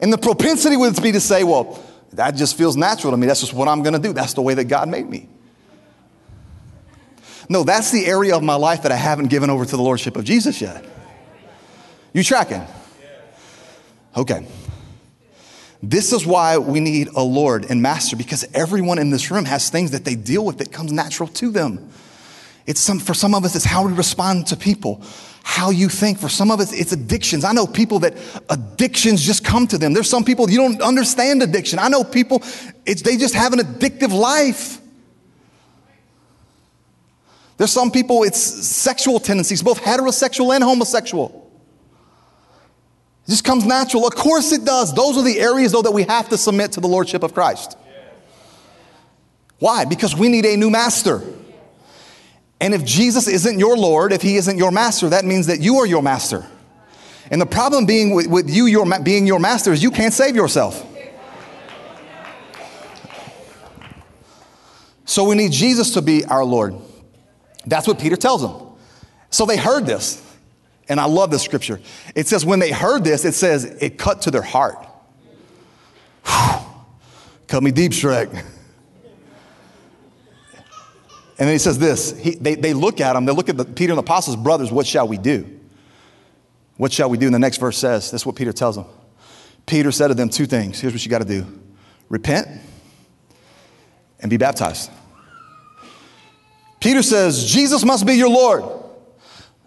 [0.00, 1.80] And the propensity would be to say, well,
[2.12, 3.26] that just feels natural to me.
[3.26, 4.12] That's just what I'm going to do.
[4.12, 5.28] That's the way that God made me.
[7.48, 10.16] No, that's the area of my life that I haven't given over to the Lordship
[10.16, 10.84] of Jesus yet.
[12.12, 12.66] You tracking?
[14.16, 14.46] Okay.
[15.82, 19.70] This is why we need a Lord and Master because everyone in this room has
[19.70, 21.90] things that they deal with that comes natural to them.
[22.66, 25.02] It's some, for some of us, it's how we respond to people
[25.48, 26.18] how you think.
[26.18, 27.42] For some of us, it's addictions.
[27.42, 28.14] I know people that
[28.50, 29.94] addictions just come to them.
[29.94, 31.78] There's some people you don't understand addiction.
[31.78, 32.42] I know people,
[32.84, 34.78] it's, they just have an addictive life.
[37.56, 41.50] There's some people, it's sexual tendencies, both heterosexual and homosexual.
[43.26, 44.06] It just comes natural.
[44.06, 44.94] Of course it does.
[44.94, 47.78] Those are the areas, though, that we have to submit to the Lordship of Christ.
[49.60, 49.86] Why?
[49.86, 51.22] Because we need a new master.
[52.60, 55.76] And if Jesus isn't your Lord, if he isn't your master, that means that you
[55.76, 56.46] are your master.
[57.30, 60.34] And the problem being with, with you your, being your master is you can't save
[60.34, 60.84] yourself.
[65.04, 66.74] So we need Jesus to be our Lord.
[67.66, 68.68] That's what Peter tells them.
[69.30, 70.24] So they heard this.
[70.88, 71.80] And I love this scripture.
[72.14, 74.86] It says, when they heard this, it says, it cut to their heart.
[76.26, 76.60] Whew.
[77.46, 78.44] Cut me deep, Shrek.
[81.38, 83.64] And then he says this he, they, they look at him, they look at the,
[83.64, 85.58] Peter and the apostles, brothers, what shall we do?
[86.76, 87.26] What shall we do?
[87.26, 88.86] And the next verse says, this is what Peter tells them.
[89.66, 90.80] Peter said to them two things.
[90.80, 91.46] Here's what you got to do
[92.08, 92.48] repent
[94.20, 94.90] and be baptized.
[96.80, 98.64] Peter says, Jesus must be your Lord.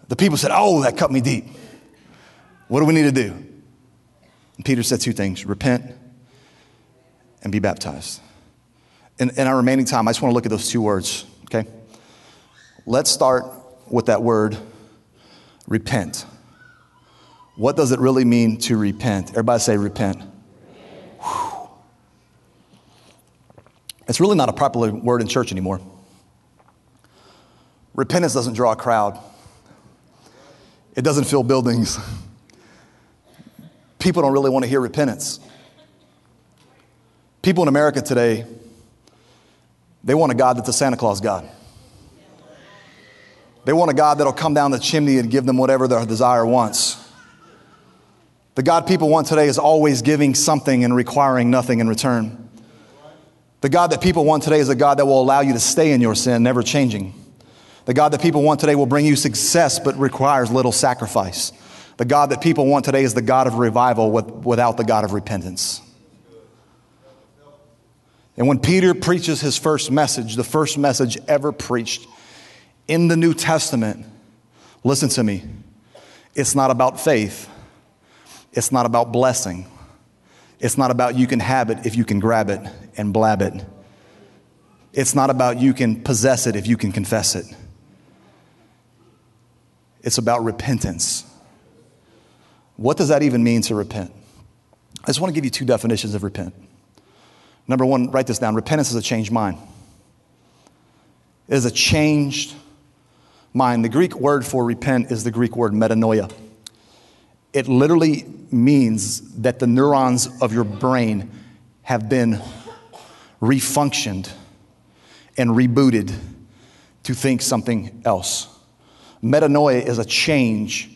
[0.08, 1.46] The people said, Oh, that cut me deep.
[2.68, 3.32] What do we need to do?
[4.56, 5.92] And Peter said two things repent
[7.42, 8.20] and be baptized.
[9.18, 11.26] In, in our remaining time, I just want to look at those two words?
[12.84, 13.44] Let's start
[13.88, 14.56] with that word
[15.68, 16.26] repent.
[17.56, 19.30] What does it really mean to repent?
[19.30, 20.20] Everybody say repent.
[21.20, 21.68] Whew.
[24.08, 25.80] It's really not a popular word in church anymore.
[27.94, 29.18] Repentance doesn't draw a crowd,
[30.96, 31.98] it doesn't fill buildings.
[33.98, 35.38] People don't really want to hear repentance.
[37.42, 38.44] People in America today,
[40.02, 41.48] they want a God that's a Santa Claus God.
[43.64, 46.44] They want a God that'll come down the chimney and give them whatever their desire
[46.44, 46.98] wants.
[48.54, 52.50] The God people want today is always giving something and requiring nothing in return.
[53.62, 55.92] The God that people want today is a God that will allow you to stay
[55.92, 57.14] in your sin, never changing.
[57.84, 61.52] The God that people want today will bring you success but requires little sacrifice.
[61.96, 65.04] The God that people want today is the God of revival with, without the God
[65.04, 65.80] of repentance.
[68.36, 72.06] And when Peter preaches his first message, the first message ever preached
[72.88, 74.06] in the New Testament,
[74.84, 75.44] listen to me,
[76.34, 77.48] it's not about faith,
[78.52, 79.66] it's not about blessing,
[80.60, 82.60] it's not about you can have it if you can grab it
[82.96, 83.64] and blab it.
[84.92, 87.46] It's not about you can possess it if you can confess it.
[90.02, 91.24] It's about repentance.
[92.76, 94.12] What does that even mean to repent?
[95.02, 96.54] I just want to give you two definitions of repent.
[97.66, 99.58] Number one, write this down repentance is a changed mind.
[101.48, 102.54] It is a changed
[103.52, 103.84] mind.
[103.84, 106.32] The Greek word for repent is the Greek word metanoia.
[107.52, 111.30] It literally means that the neurons of your brain
[111.82, 112.40] have been
[113.40, 114.30] refunctioned
[115.36, 116.14] and rebooted
[117.02, 118.48] to think something else.
[119.22, 120.90] Metanoia is a change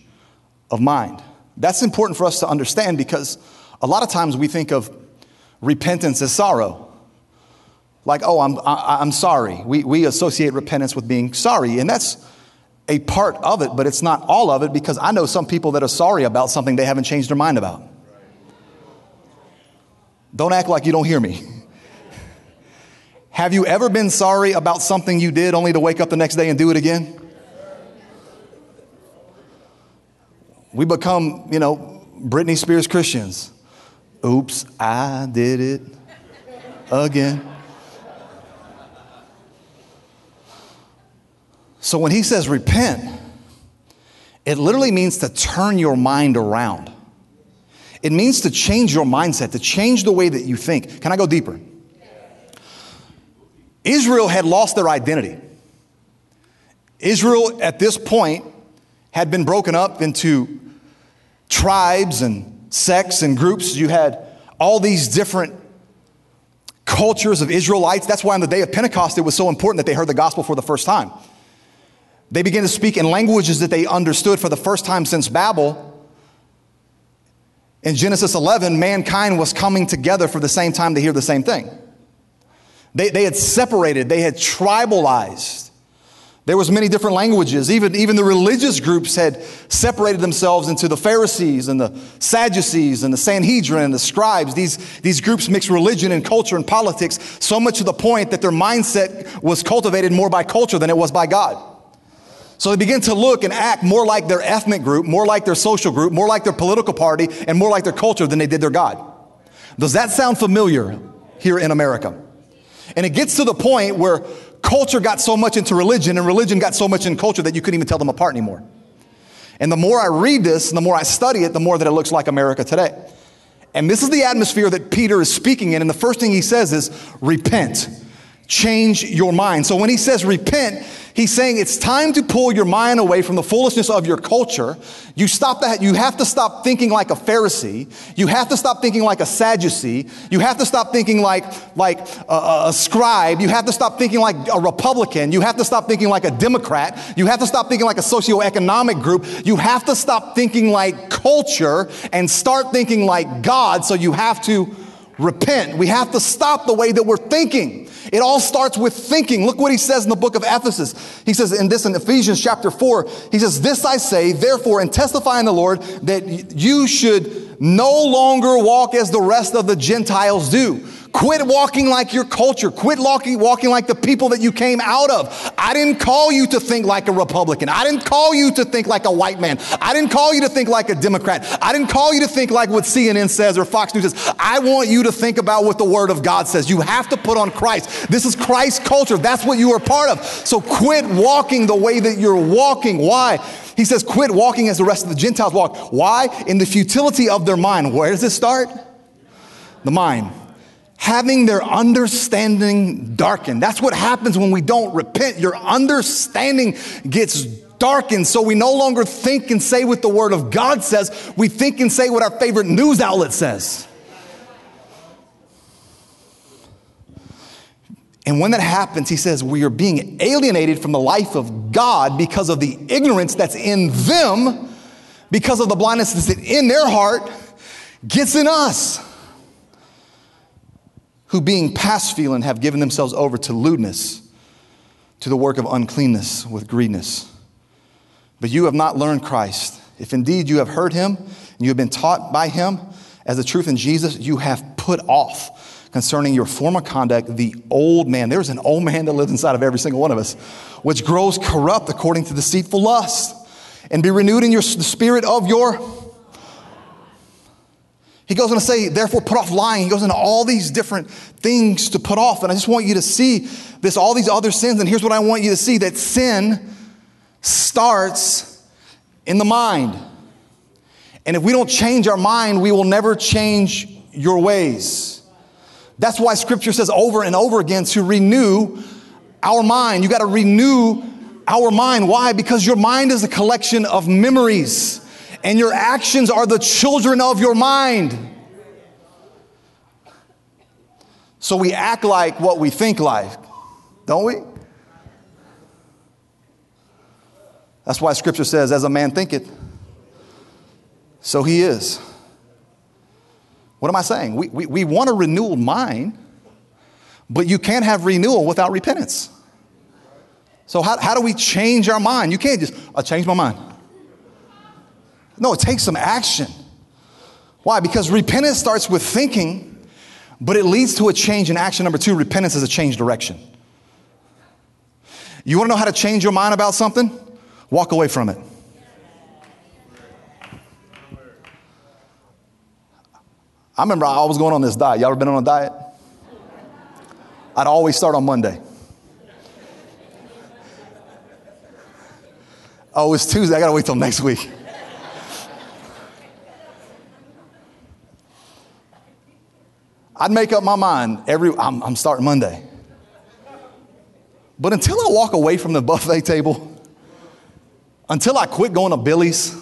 [0.70, 1.22] of mind.
[1.56, 3.38] That's important for us to understand because
[3.80, 4.94] a lot of times we think of
[5.60, 6.92] repentance as sorrow.
[8.04, 9.62] Like, oh, I'm, I, am i am sorry.
[9.64, 12.24] We, we associate repentance with being sorry, and that's
[12.88, 15.72] a part of it, but it's not all of it because I know some people
[15.72, 17.82] that are sorry about something they haven't changed their mind about.
[20.34, 21.42] Don't act like you don't hear me.
[23.30, 26.36] Have you ever been sorry about something you did only to wake up the next
[26.36, 27.20] day and do it again?
[30.72, 33.50] We become, you know, Britney Spears Christians.
[34.24, 35.82] Oops, I did it
[36.90, 37.55] again.
[41.86, 43.08] So when he says repent,
[44.44, 46.90] it literally means to turn your mind around.
[48.02, 51.00] It means to change your mindset, to change the way that you think.
[51.00, 51.60] Can I go deeper?
[53.84, 55.38] Israel had lost their identity.
[56.98, 58.44] Israel, at this point,
[59.12, 60.58] had been broken up into
[61.48, 63.76] tribes and sects and groups.
[63.76, 64.26] You had
[64.58, 65.54] all these different
[66.84, 68.08] cultures of Israelites.
[68.08, 70.14] That's why on the day of Pentecost, it was so important that they heard the
[70.14, 71.12] gospel for the first time.
[72.30, 75.92] They began to speak in languages that they understood for the first time since Babel.
[77.82, 81.44] In Genesis 11, mankind was coming together for the same time to hear the same
[81.44, 81.70] thing.
[82.94, 85.70] They, they had separated, they had tribalized.
[86.46, 87.70] There was many different languages.
[87.70, 93.12] Even, even the religious groups had separated themselves into the Pharisees and the Sadducees and
[93.12, 94.54] the Sanhedrin and the scribes.
[94.54, 98.42] These, these groups mixed religion and culture and politics so much to the point that
[98.42, 101.75] their mindset was cultivated more by culture than it was by God.
[102.58, 105.54] So they begin to look and act more like their ethnic group, more like their
[105.54, 108.60] social group, more like their political party, and more like their culture than they did
[108.60, 109.12] their God.
[109.78, 110.98] Does that sound familiar
[111.38, 112.18] here in America?
[112.96, 114.20] And it gets to the point where
[114.62, 117.60] culture got so much into religion and religion got so much in culture that you
[117.60, 118.62] couldn't even tell them apart anymore.
[119.60, 121.86] And the more I read this and the more I study it, the more that
[121.86, 122.94] it looks like America today.
[123.74, 125.82] And this is the atmosphere that Peter is speaking in.
[125.82, 126.90] And the first thing he says is,
[127.20, 127.88] repent,
[128.46, 129.66] change your mind.
[129.66, 133.36] So when he says repent, He's saying it's time to pull your mind away from
[133.36, 134.76] the foolishness of your culture.
[135.14, 135.80] You stop that.
[135.80, 137.90] You have to stop thinking like a Pharisee.
[138.18, 140.10] You have to stop thinking like a Sadducee.
[140.30, 143.40] You have to stop thinking like, like a, a scribe.
[143.40, 145.32] You have to stop thinking like a Republican.
[145.32, 146.98] You have to stop thinking like a Democrat.
[147.16, 149.24] You have to stop thinking like a socioeconomic group.
[149.46, 153.86] You have to stop thinking like culture and start thinking like God.
[153.86, 154.76] So you have to
[155.18, 155.78] repent.
[155.78, 157.85] We have to stop the way that we're thinking.
[158.12, 159.46] It all starts with thinking.
[159.46, 161.22] Look what he says in the book of Ephesus.
[161.24, 164.92] He says in this in Ephesians chapter 4, he says, This I say, therefore, and
[164.92, 169.76] testify in the Lord that you should no longer walk as the rest of the
[169.76, 170.84] Gentiles do
[171.16, 172.70] Quit walking like your culture.
[172.70, 175.52] Quit walking, walking like the people that you came out of.
[175.56, 177.70] I didn't call you to think like a Republican.
[177.70, 179.58] I didn't call you to think like a white man.
[179.80, 181.58] I didn't call you to think like a Democrat.
[181.62, 184.34] I didn't call you to think like what CNN says or Fox News says.
[184.38, 186.68] I want you to think about what the Word of God says.
[186.68, 188.10] You have to put on Christ.
[188.10, 189.16] This is Christ's culture.
[189.16, 190.22] That's what you are part of.
[190.22, 192.98] So quit walking the way that you're walking.
[192.98, 193.38] Why?
[193.76, 195.92] He says, quit walking as the rest of the Gentiles walk.
[195.92, 196.28] Why?
[196.46, 197.94] In the futility of their mind.
[197.94, 198.68] Where does it start?
[199.84, 200.32] The mind
[200.98, 203.62] having their understanding darkened.
[203.62, 205.38] That's what happens when we don't repent.
[205.38, 206.76] Your understanding
[207.08, 211.32] gets darkened, so we no longer think and say what the Word of God says.
[211.36, 213.85] We think and say what our favorite news outlet says.
[218.26, 222.18] And when that happens, he says, we are being alienated from the life of God
[222.18, 224.68] because of the ignorance that's in them,
[225.30, 227.30] because of the blindness that's in their heart,
[228.06, 228.98] gets in us
[231.28, 234.22] who being past feeling have given themselves over to lewdness,
[235.20, 237.32] to the work of uncleanness with greediness.
[238.40, 239.80] But you have not learned Christ.
[239.98, 242.80] If indeed you have heard him and you have been taught by him
[243.24, 245.55] as the truth in Jesus, you have put off
[245.96, 248.28] concerning your former conduct the old man.
[248.28, 250.34] There's an old man that lives inside of every single one of us,
[250.82, 253.34] which grows corrupt according to deceitful lust,
[253.90, 255.80] and be renewed in your, the spirit of your
[258.26, 259.84] he goes on to say, therefore, put off lying.
[259.84, 262.42] He goes into all these different things to put off.
[262.42, 263.48] And I just want you to see
[263.80, 264.80] this, all these other sins.
[264.80, 266.74] And here's what I want you to see that sin
[267.40, 268.60] starts
[269.26, 269.96] in the mind.
[271.24, 275.15] And if we don't change our mind, we will never change your ways.
[275.98, 278.82] That's why scripture says over and over again to renew
[279.42, 280.02] our mind.
[280.04, 281.02] You got to renew
[281.48, 282.08] our mind.
[282.08, 282.32] Why?
[282.32, 285.00] Because your mind is a collection of memories
[285.42, 288.18] and your actions are the children of your mind.
[291.38, 293.38] So we act like what we think like,
[294.04, 294.34] don't we?
[297.84, 299.48] That's why scripture says, as a man thinketh,
[301.20, 302.00] so he is.
[303.78, 304.34] What am I saying?
[304.34, 306.18] We, we, we want a renewal mind,
[307.28, 309.30] but you can't have renewal without repentance.
[310.66, 312.32] So, how, how do we change our mind?
[312.32, 313.58] You can't just, I changed my mind.
[315.38, 316.48] No, it takes some action.
[317.62, 317.80] Why?
[317.80, 319.86] Because repentance starts with thinking,
[320.40, 321.84] but it leads to a change in action.
[321.84, 323.38] Number two, repentance is a change direction.
[325.44, 327.10] You want to know how to change your mind about something?
[327.70, 328.38] Walk away from it.
[333.78, 335.00] I remember I was going on this diet.
[335.00, 335.72] Y'all ever been on a diet?
[337.54, 338.58] I'd always start on Monday.
[342.94, 343.54] Oh, it's Tuesday.
[343.54, 344.50] I got to wait till next week.
[350.18, 352.66] I'd make up my mind every, I'm, I'm starting Monday.
[354.58, 356.74] But until I walk away from the buffet table,
[358.08, 359.54] until I quit going to Billy's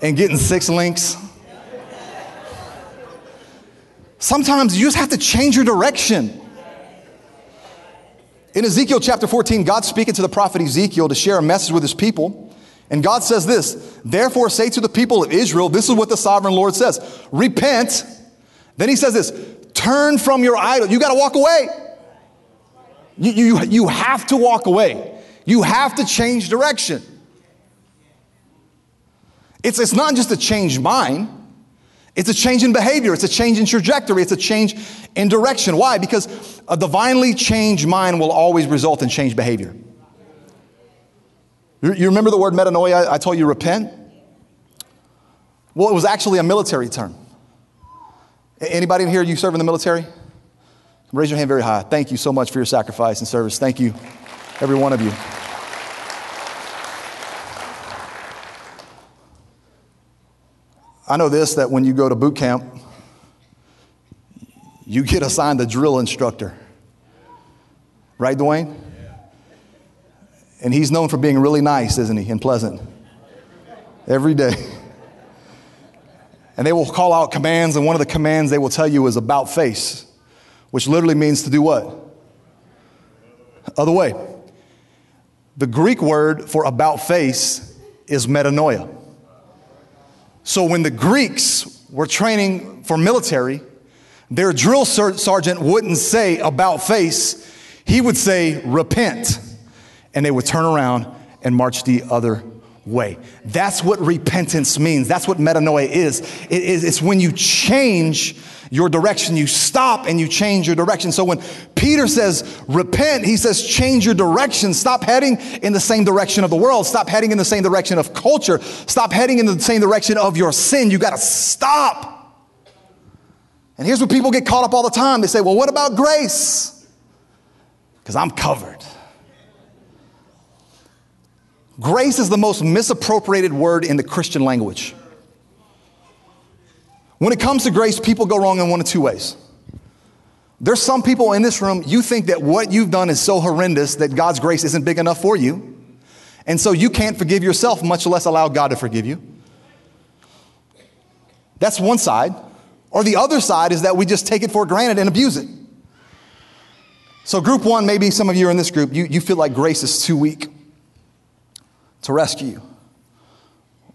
[0.00, 1.18] and getting six links,
[4.22, 6.40] sometimes you just have to change your direction.
[8.54, 11.82] In Ezekiel chapter 14, God speaking to the prophet Ezekiel to share a message with
[11.82, 12.54] his people.
[12.90, 16.16] And God says this Therefore, say to the people of Israel, This is what the
[16.16, 18.04] sovereign Lord says Repent
[18.76, 19.32] then he says this
[19.74, 20.88] turn from your idol.
[20.88, 21.68] You got to walk away.
[23.16, 25.22] You, you, you have to walk away.
[25.44, 27.02] You have to change direction.
[29.62, 31.28] It's, it's not just a change mind,
[32.14, 34.76] it's a change in behavior, it's a change in trajectory, it's a change
[35.14, 35.76] in direction.
[35.76, 35.98] Why?
[35.98, 39.74] Because a divinely changed mind will always result in changed behavior.
[41.82, 43.08] You remember the word metanoia?
[43.08, 43.92] I told you repent?
[45.74, 47.16] Well, it was actually a military term.
[48.60, 50.06] Anybody in here, you serve in the military?
[51.12, 51.82] Raise your hand very high.
[51.82, 53.58] Thank you so much for your sacrifice and service.
[53.58, 53.94] Thank you,
[54.60, 55.12] every one of you.
[61.12, 62.64] I know this that when you go to boot camp,
[64.86, 66.54] you get assigned a drill instructor.
[68.16, 68.74] Right, Dwayne?
[70.62, 72.30] And he's known for being really nice, isn't he?
[72.30, 72.80] And pleasant.
[74.08, 74.54] Every day.
[76.56, 79.06] And they will call out commands, and one of the commands they will tell you
[79.06, 80.06] is about face,
[80.70, 81.94] which literally means to do what?
[83.76, 84.14] Other way.
[85.58, 89.01] The Greek word for about face is metanoia.
[90.44, 93.60] So when the Greeks were training for military,
[94.30, 97.48] their drill sergeant wouldn't say about face,
[97.84, 99.38] he would say, repent.
[100.14, 101.06] And they would turn around
[101.42, 102.42] and march the other
[102.84, 103.18] way.
[103.44, 105.08] That's what repentance means.
[105.08, 106.20] That's what metanoia is.
[106.50, 108.36] It is it's when you change
[108.72, 109.36] your direction.
[109.36, 111.12] You stop and you change your direction.
[111.12, 111.42] So when
[111.74, 114.72] Peter says repent, he says change your direction.
[114.72, 116.86] Stop heading in the same direction of the world.
[116.86, 118.60] Stop heading in the same direction of culture.
[118.62, 120.90] Stop heading in the same direction of your sin.
[120.90, 122.34] You got to stop.
[123.76, 125.20] And here's where people get caught up all the time.
[125.20, 126.86] They say, well, what about grace?
[128.02, 128.82] Because I'm covered.
[131.78, 134.94] Grace is the most misappropriated word in the Christian language.
[137.22, 139.36] When it comes to grace, people go wrong in one of two ways.
[140.60, 143.94] There's some people in this room, you think that what you've done is so horrendous
[143.96, 145.78] that God's grace isn't big enough for you.
[146.48, 149.22] And so you can't forgive yourself, much less allow God to forgive you.
[151.60, 152.34] That's one side.
[152.90, 155.48] Or the other side is that we just take it for granted and abuse it.
[157.22, 159.54] So, group one, maybe some of you are in this group, you, you feel like
[159.54, 160.48] grace is too weak
[162.02, 162.62] to rescue you.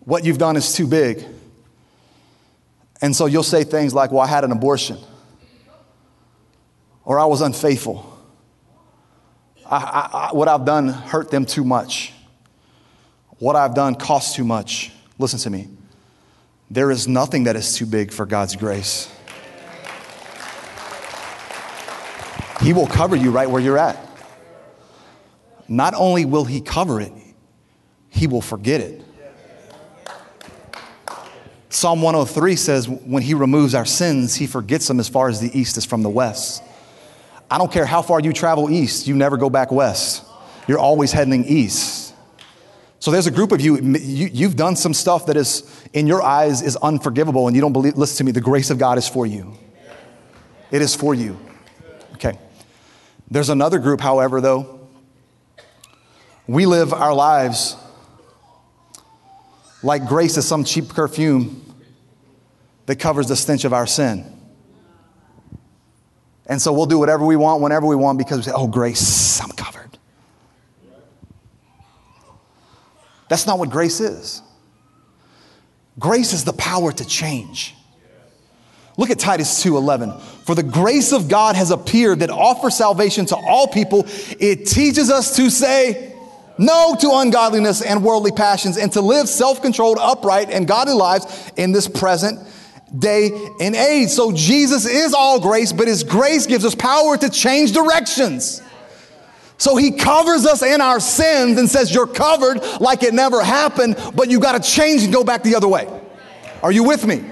[0.06, 1.26] What you've done is too big.
[3.02, 4.98] And so you'll say things like, Well, I had an abortion,
[7.04, 8.14] or I was unfaithful.
[9.66, 12.14] I, I, I, what I've done hurt them too much.
[13.40, 14.92] What I've done cost too much.
[15.20, 15.68] Listen to me.
[16.70, 19.12] There is nothing that is too big for God's grace.
[22.62, 23.98] He will cover you right where you're at.
[25.68, 27.14] Not only will He cover it,
[28.10, 29.04] He will forget it.
[31.78, 35.56] Psalm 103 says, When He removes our sins, He forgets them as far as the
[35.56, 36.64] east is from the west.
[37.52, 40.26] I don't care how far you travel east, you never go back west.
[40.68, 42.16] You're always heading east.
[42.98, 46.24] So there's a group of you, you, have done some stuff that is, in your
[46.24, 49.08] eyes, is unforgivable, and you don't believe, listen to me, the grace of God is
[49.08, 49.54] for you.
[50.72, 51.38] It is for you.
[52.16, 52.40] Okay.
[53.30, 54.90] There's another group, however, though.
[56.48, 57.76] We live our lives
[59.84, 61.66] like grace is some cheap perfume
[62.88, 64.26] that covers the stench of our sin.
[66.48, 69.40] And so we'll do whatever we want, whenever we want, because we say, oh, grace,
[69.42, 69.98] I'm covered.
[73.30, 74.42] That's not what grace is.
[76.00, 77.76] Grace is the power to change.
[78.96, 80.20] Look at Titus 2:11.
[80.22, 84.06] For the grace of God has appeared that offers salvation to all people.
[84.40, 86.16] It teaches us to say
[86.58, 91.74] no to ungodliness and worldly passions and to live self-controlled, upright and godly lives in
[91.74, 92.40] this present
[92.98, 94.10] day and age.
[94.10, 98.62] So Jesus is all grace, but his grace gives us power to change directions.
[99.58, 103.98] So he covers us in our sins and says, You're covered like it never happened,
[104.16, 105.88] but you got to change and go back the other way.
[106.62, 107.24] Are you with me?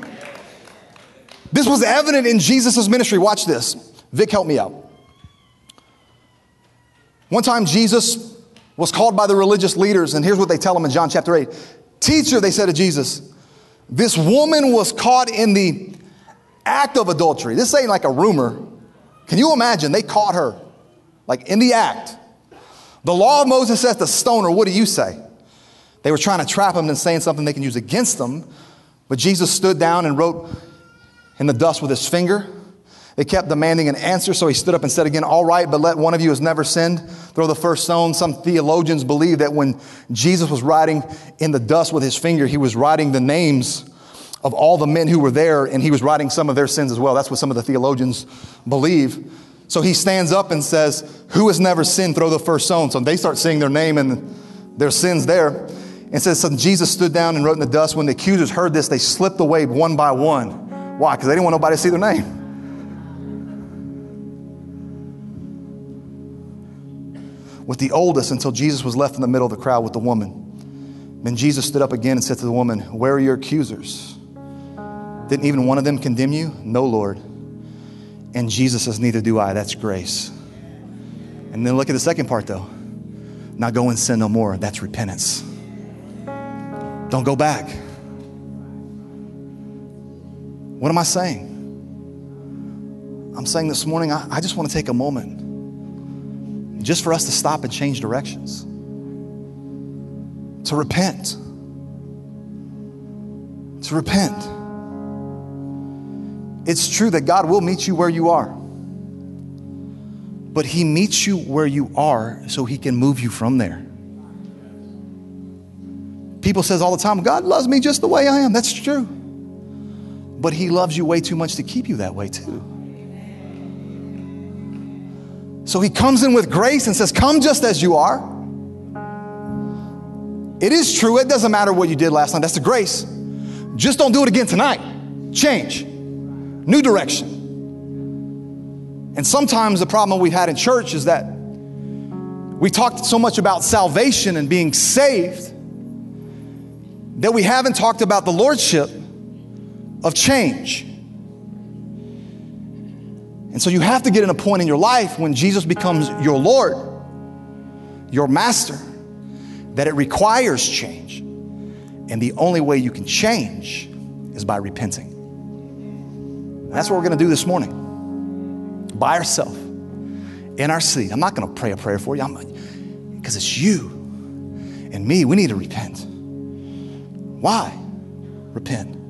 [1.52, 3.18] This was evident in Jesus' ministry.
[3.18, 3.76] Watch this.
[4.12, 4.74] Vic, help me out.
[7.30, 8.36] One time, Jesus
[8.78, 11.36] was called by the religious leaders, and here's what they tell him in John chapter
[11.36, 11.48] 8
[12.00, 13.34] Teacher, they said to Jesus,
[13.90, 15.94] this woman was caught in the
[16.66, 17.56] act of adultery.
[17.56, 18.60] This ain't like a rumor.
[19.28, 19.92] Can you imagine?
[19.92, 20.60] They caught her
[21.28, 22.16] like in the act.
[23.04, 24.52] The law of Moses says to stone her.
[24.52, 25.22] What do you say?
[26.04, 28.48] They were trying to trap him and saying something they can use against them.
[29.08, 30.50] But Jesus stood down and wrote
[31.40, 32.48] in the dust with his finger.
[33.16, 35.80] They kept demanding an answer, so he stood up and said again, All right, but
[35.80, 38.14] let one of you who has never sinned throw the first stone.
[38.14, 39.80] Some theologians believe that when
[40.12, 41.02] Jesus was writing
[41.40, 43.90] in the dust with his finger, he was writing the names
[44.44, 46.92] of all the men who were there, and he was writing some of their sins
[46.92, 47.16] as well.
[47.16, 48.26] That's what some of the theologians
[48.68, 49.32] believe.
[49.70, 52.16] So he stands up and says, Who has never sinned?
[52.16, 52.92] Throw the first stone.
[52.92, 54.36] So they start seeing their name and
[54.78, 55.68] their sins there.
[56.12, 57.96] And says, So Jesus stood down and wrote in the dust.
[57.96, 61.00] When the accusers heard this, they slipped away one by one.
[61.00, 61.16] Why?
[61.16, 62.45] Because they didn't want nobody to see their name.
[67.66, 70.00] With the oldest until Jesus was left in the middle of the crowd with the
[70.00, 71.22] woman.
[71.24, 74.16] Then Jesus stood up again and said to the woman, Where are your accusers?
[75.28, 76.54] Didn't even one of them condemn you?
[76.60, 77.18] No, Lord.
[78.36, 79.54] And Jesus says, Neither do I.
[79.54, 80.30] That's grace.
[81.52, 82.68] And then look at the second part, though.
[83.54, 84.58] Now go and sin no more.
[84.58, 85.42] That's repentance.
[87.10, 87.70] Don't go back.
[90.80, 91.54] What am I saying?
[93.38, 95.45] I'm saying this morning, I, I just want to take a moment
[96.86, 98.62] just for us to stop and change directions,
[100.70, 101.36] to repent.
[103.86, 104.38] To repent.
[106.68, 108.50] It's true that God will meet you where you are.
[110.54, 113.84] But He meets you where you are so He can move you from there.
[116.42, 118.54] People says all the time, God loves me just the way I am.
[118.54, 119.06] That's true.
[119.06, 122.75] But He loves you way too much to keep you that way too.
[125.66, 128.34] So he comes in with grace and says, Come just as you are.
[130.62, 133.06] It is true, it doesn't matter what you did last night, that's the grace.
[133.76, 134.80] Just don't do it again tonight.
[135.34, 137.28] Change, new direction.
[139.18, 143.64] And sometimes the problem we've had in church is that we talked so much about
[143.64, 145.52] salvation and being saved
[147.22, 148.90] that we haven't talked about the lordship
[150.04, 150.85] of change.
[153.56, 156.10] And so you have to get in a point in your life when Jesus becomes
[156.22, 156.76] your Lord,
[158.12, 158.78] your master,
[159.76, 161.20] that it requires change.
[161.20, 163.88] And the only way you can change
[164.34, 165.08] is by repenting.
[165.08, 171.14] And that's what we're going to do this morning by ourselves in our seat.
[171.14, 172.28] I'm not going to pray a prayer for you
[173.16, 173.88] because it's you
[174.92, 175.24] and me.
[175.24, 176.06] We need to repent.
[177.40, 177.74] Why?
[178.52, 179.05] Repent.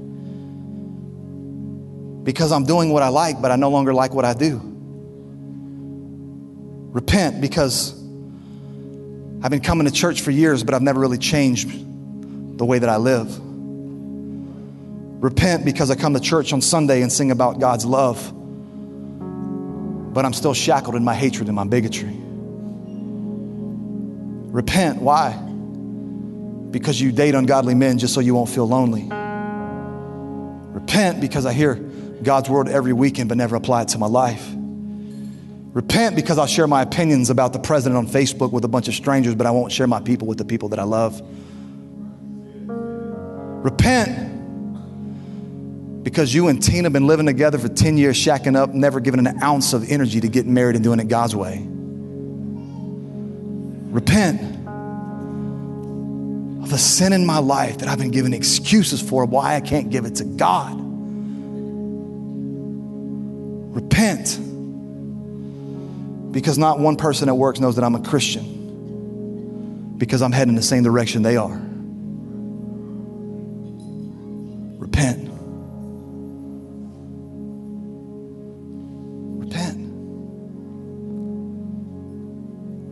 [2.26, 4.60] Because I'm doing what I like, but I no longer like what I do.
[6.92, 7.94] Repent because
[9.44, 11.70] I've been coming to church for years, but I've never really changed
[12.58, 13.40] the way that I live.
[15.22, 18.34] Repent because I come to church on Sunday and sing about God's love,
[20.14, 22.16] but I'm still shackled in my hatred and my bigotry.
[24.52, 25.02] Repent.
[25.02, 25.34] Why?
[26.72, 29.10] Because you date ungodly men just so you won't feel lonely.
[30.74, 31.85] Repent because I hear
[32.24, 34.46] God's word every weekend but never apply it to my life.
[35.76, 38.94] Repent because I'll share my opinions about the president on Facebook with a bunch of
[38.94, 41.22] strangers, but I won't share my people with the people that I love.
[43.66, 44.36] Repent
[46.04, 49.26] because you and Tina have been living together for 10 years, shacking up, never giving
[49.26, 51.66] an ounce of energy to getting married and doing it God's way.
[53.92, 54.40] Repent
[56.64, 59.90] of the sin in my life that I've been giving excuses for why I can't
[59.90, 60.85] give it to God.
[63.96, 64.38] Repent
[66.34, 70.62] because not one person at work knows that I'm a Christian because I'm heading the
[70.62, 71.58] same direction they are.
[74.80, 75.30] Repent.
[79.40, 79.80] Repent.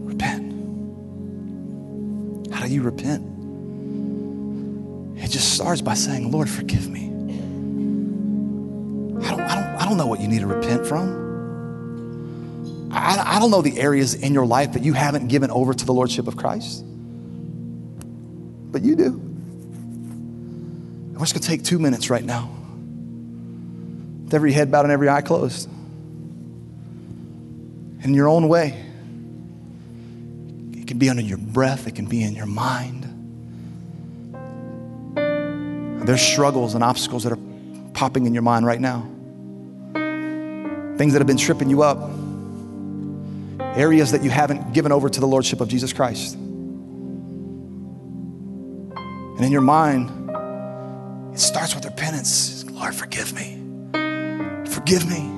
[0.07, 0.53] Repent.
[2.53, 3.25] How do you repent?
[5.21, 7.02] It just starts by saying, Lord, forgive me.
[9.93, 11.21] Don't, know what you need to repent from.
[12.91, 15.85] I, I don't know the areas in your life that you haven't given over to
[15.85, 16.83] the Lordship of Christ,
[18.71, 19.11] but you do.
[21.11, 22.49] We're just going to take two minutes right now,
[24.23, 25.69] with every head bowed and every eye closed.
[28.01, 28.69] In your own way,
[30.71, 33.03] it can be under your breath, it can be in your mind.
[36.07, 37.39] There's struggles and obstacles that are
[37.93, 39.12] popping in your mind right now.
[40.97, 41.97] Things that have been tripping you up
[43.75, 46.35] areas that you haven't given over to the Lordship of Jesus Christ.
[49.35, 50.09] And in your mind,
[51.33, 52.63] it starts with repentance.
[52.69, 53.59] Lord, forgive me.
[54.69, 55.31] Forgive me.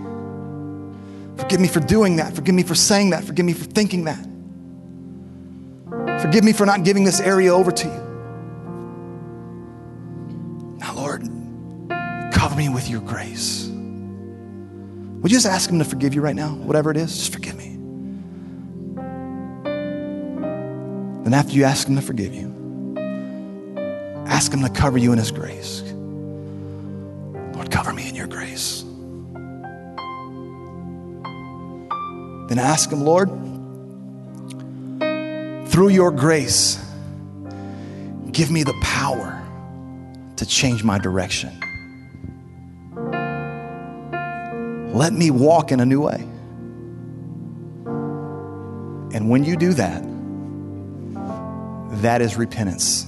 [1.38, 2.34] Forgive me for doing that.
[2.34, 3.24] Forgive me for saying that.
[3.24, 4.26] Forgive me for thinking that.
[6.22, 8.05] Forgive me for not giving this area over to you.
[15.26, 16.50] Would you just ask Him to forgive you right now?
[16.50, 17.70] Whatever it is, just forgive me.
[21.24, 22.46] Then, after you ask Him to forgive you,
[24.28, 25.82] ask Him to cover you in His grace.
[27.56, 28.84] Lord, cover me in your grace.
[32.48, 33.30] Then ask Him, Lord,
[35.72, 36.78] through your grace,
[38.32, 39.44] give me the power
[40.36, 41.65] to change my direction.
[44.96, 46.26] Let me walk in a new way.
[49.14, 50.02] And when you do that,
[52.02, 53.06] that is repentance.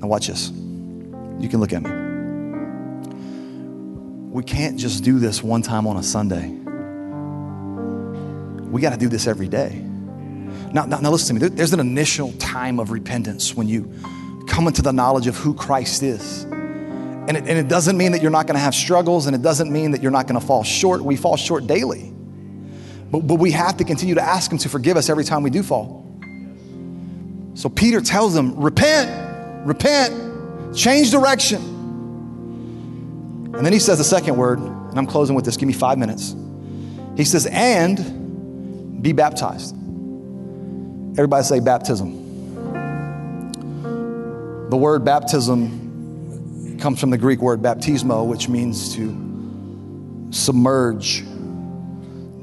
[0.00, 0.50] Now, watch this.
[0.50, 1.90] You can look at me.
[4.30, 6.48] We can't just do this one time on a Sunday.
[8.70, 9.84] We got to do this every day.
[10.72, 11.54] Now, now, now, listen to me.
[11.54, 13.92] There's an initial time of repentance when you
[14.48, 16.44] come into the knowledge of who Christ is.
[17.28, 19.42] And it, and it doesn't mean that you're not going to have struggles, and it
[19.42, 21.02] doesn't mean that you're not going to fall short.
[21.02, 22.12] We fall short daily.
[23.10, 25.50] But, but we have to continue to ask Him to forgive us every time we
[25.50, 26.02] do fall.
[27.54, 31.62] So Peter tells them, repent, repent, change direction.
[33.54, 35.98] And then he says the second word, and I'm closing with this, give me five
[35.98, 36.34] minutes.
[37.16, 39.74] He says, and be baptized.
[41.12, 42.18] Everybody say baptism.
[44.70, 45.81] The word baptism
[46.82, 49.06] comes from the Greek word baptismo, which means to
[50.30, 51.20] submerge,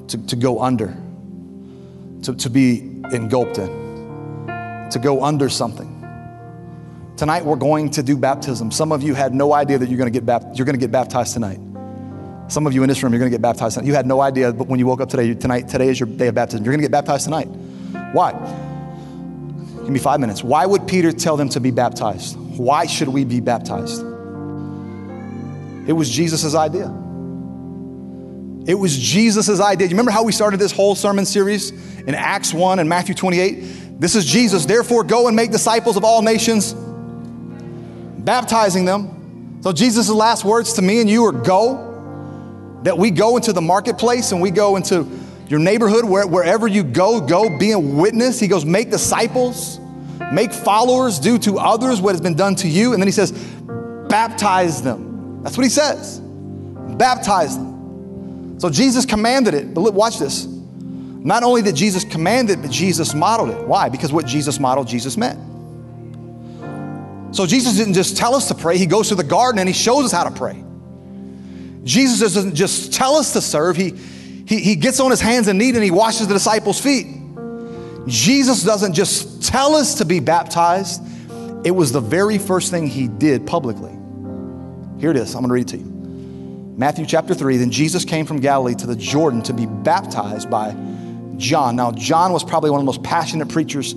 [0.07, 0.95] to, to go under,
[2.23, 2.79] to, to be
[3.11, 3.67] engulfed in,
[4.91, 5.87] to go under something.
[7.17, 8.71] Tonight we're going to do baptism.
[8.71, 10.79] Some of you had no idea that you're going to get, bap- you're going to
[10.79, 11.59] get baptized tonight.
[12.47, 13.87] Some of you in this room, you're going to get baptized tonight.
[13.87, 16.27] You had no idea, but when you woke up today, tonight, today is your day
[16.27, 16.63] of baptism.
[16.63, 17.47] You're going to get baptized tonight.
[18.13, 18.31] Why?
[19.75, 20.45] Give me five minutes.
[20.45, 22.37] Why would Peter tell them to be baptized?
[22.57, 24.08] Why should we be baptized?
[25.89, 26.85] It was Jesus' idea.
[28.67, 29.87] It was Jesus' idea.
[29.87, 31.71] You remember how we started this whole sermon series
[32.01, 33.99] in Acts 1 and Matthew 28?
[33.99, 34.67] This is Jesus.
[34.67, 36.75] Therefore, go and make disciples of all nations,
[38.23, 39.61] baptizing them.
[39.63, 41.87] So, Jesus' last words to me and you are go.
[42.83, 45.09] That we go into the marketplace and we go into
[45.47, 48.39] your neighborhood, where, wherever you go, go be a witness.
[48.39, 49.79] He goes, make disciples,
[50.31, 52.93] make followers, do to others what has been done to you.
[52.93, 53.31] And then he says,
[54.07, 55.08] baptize them.
[55.43, 56.19] That's what he says.
[56.19, 58.59] Baptize them.
[58.59, 59.73] So Jesus commanded it.
[59.73, 60.45] But look, watch this.
[60.45, 63.67] Not only did Jesus command it, but Jesus modeled it.
[63.67, 63.89] Why?
[63.89, 65.39] Because what Jesus modeled, Jesus meant.
[67.35, 69.73] So Jesus didn't just tell us to pray, he goes to the garden and he
[69.73, 70.63] shows us how to pray.
[71.83, 75.59] Jesus doesn't just tell us to serve, he, he, he gets on his hands and
[75.59, 77.07] knees and he washes the disciples' feet.
[78.07, 81.01] Jesus doesn't just tell us to be baptized,
[81.63, 83.98] it was the very first thing he did publicly.
[84.99, 85.99] Here it is, I'm gonna read it to you.
[86.77, 90.75] Matthew chapter 3 Then Jesus came from Galilee to the Jordan to be baptized by
[91.37, 91.75] John.
[91.75, 93.93] Now, John was probably one of the most passionate preachers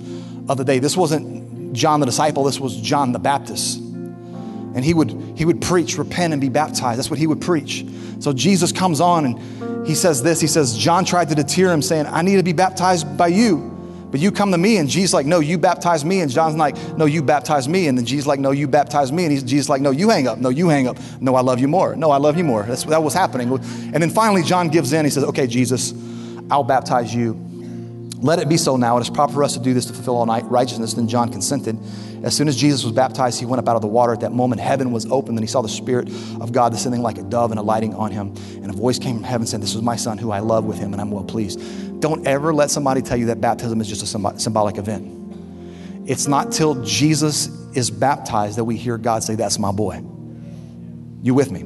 [0.49, 0.79] of the day.
[0.79, 3.79] This wasn't John the disciple, this was John the Baptist.
[3.79, 6.97] And he would, he would preach, repent, and be baptized.
[6.97, 7.85] That's what he would preach.
[8.19, 10.41] So Jesus comes on and he says this.
[10.41, 13.72] He says, John tried to deter him, saying, I need to be baptized by you.
[14.13, 16.21] But you come to me, and Jesus like, no, you baptize me.
[16.21, 17.87] And John's like, no, you baptize me.
[17.87, 19.23] And then Jesus like, no, you baptize me.
[19.23, 20.37] And he's, Jesus like, no, you hang up.
[20.37, 20.99] No, you hang up.
[21.19, 21.95] No, I love you more.
[21.95, 22.61] No, I love you more.
[22.61, 23.51] That's that was happening.
[23.51, 25.03] And then finally, John gives in.
[25.03, 25.95] He says, okay, Jesus,
[26.51, 27.33] I'll baptize you.
[28.21, 28.97] Let it be so now.
[28.97, 30.93] It is proper for us to do this to fulfill all righteousness.
[30.93, 31.79] Then John consented.
[32.21, 34.13] As soon as Jesus was baptized, he went up out of the water.
[34.13, 36.07] At that moment, heaven was opened, and he saw the Spirit
[36.39, 38.33] of God descending like a dove and alighting on him.
[38.61, 40.77] And a voice came from heaven saying, This is my Son who I love with
[40.77, 41.59] him, and I'm well pleased.
[42.03, 46.05] Don't ever let somebody tell you that baptism is just a symbolic event.
[46.05, 47.47] It's not till Jesus
[47.77, 50.03] is baptized that we hear God say, That's my boy.
[51.21, 51.63] You with me?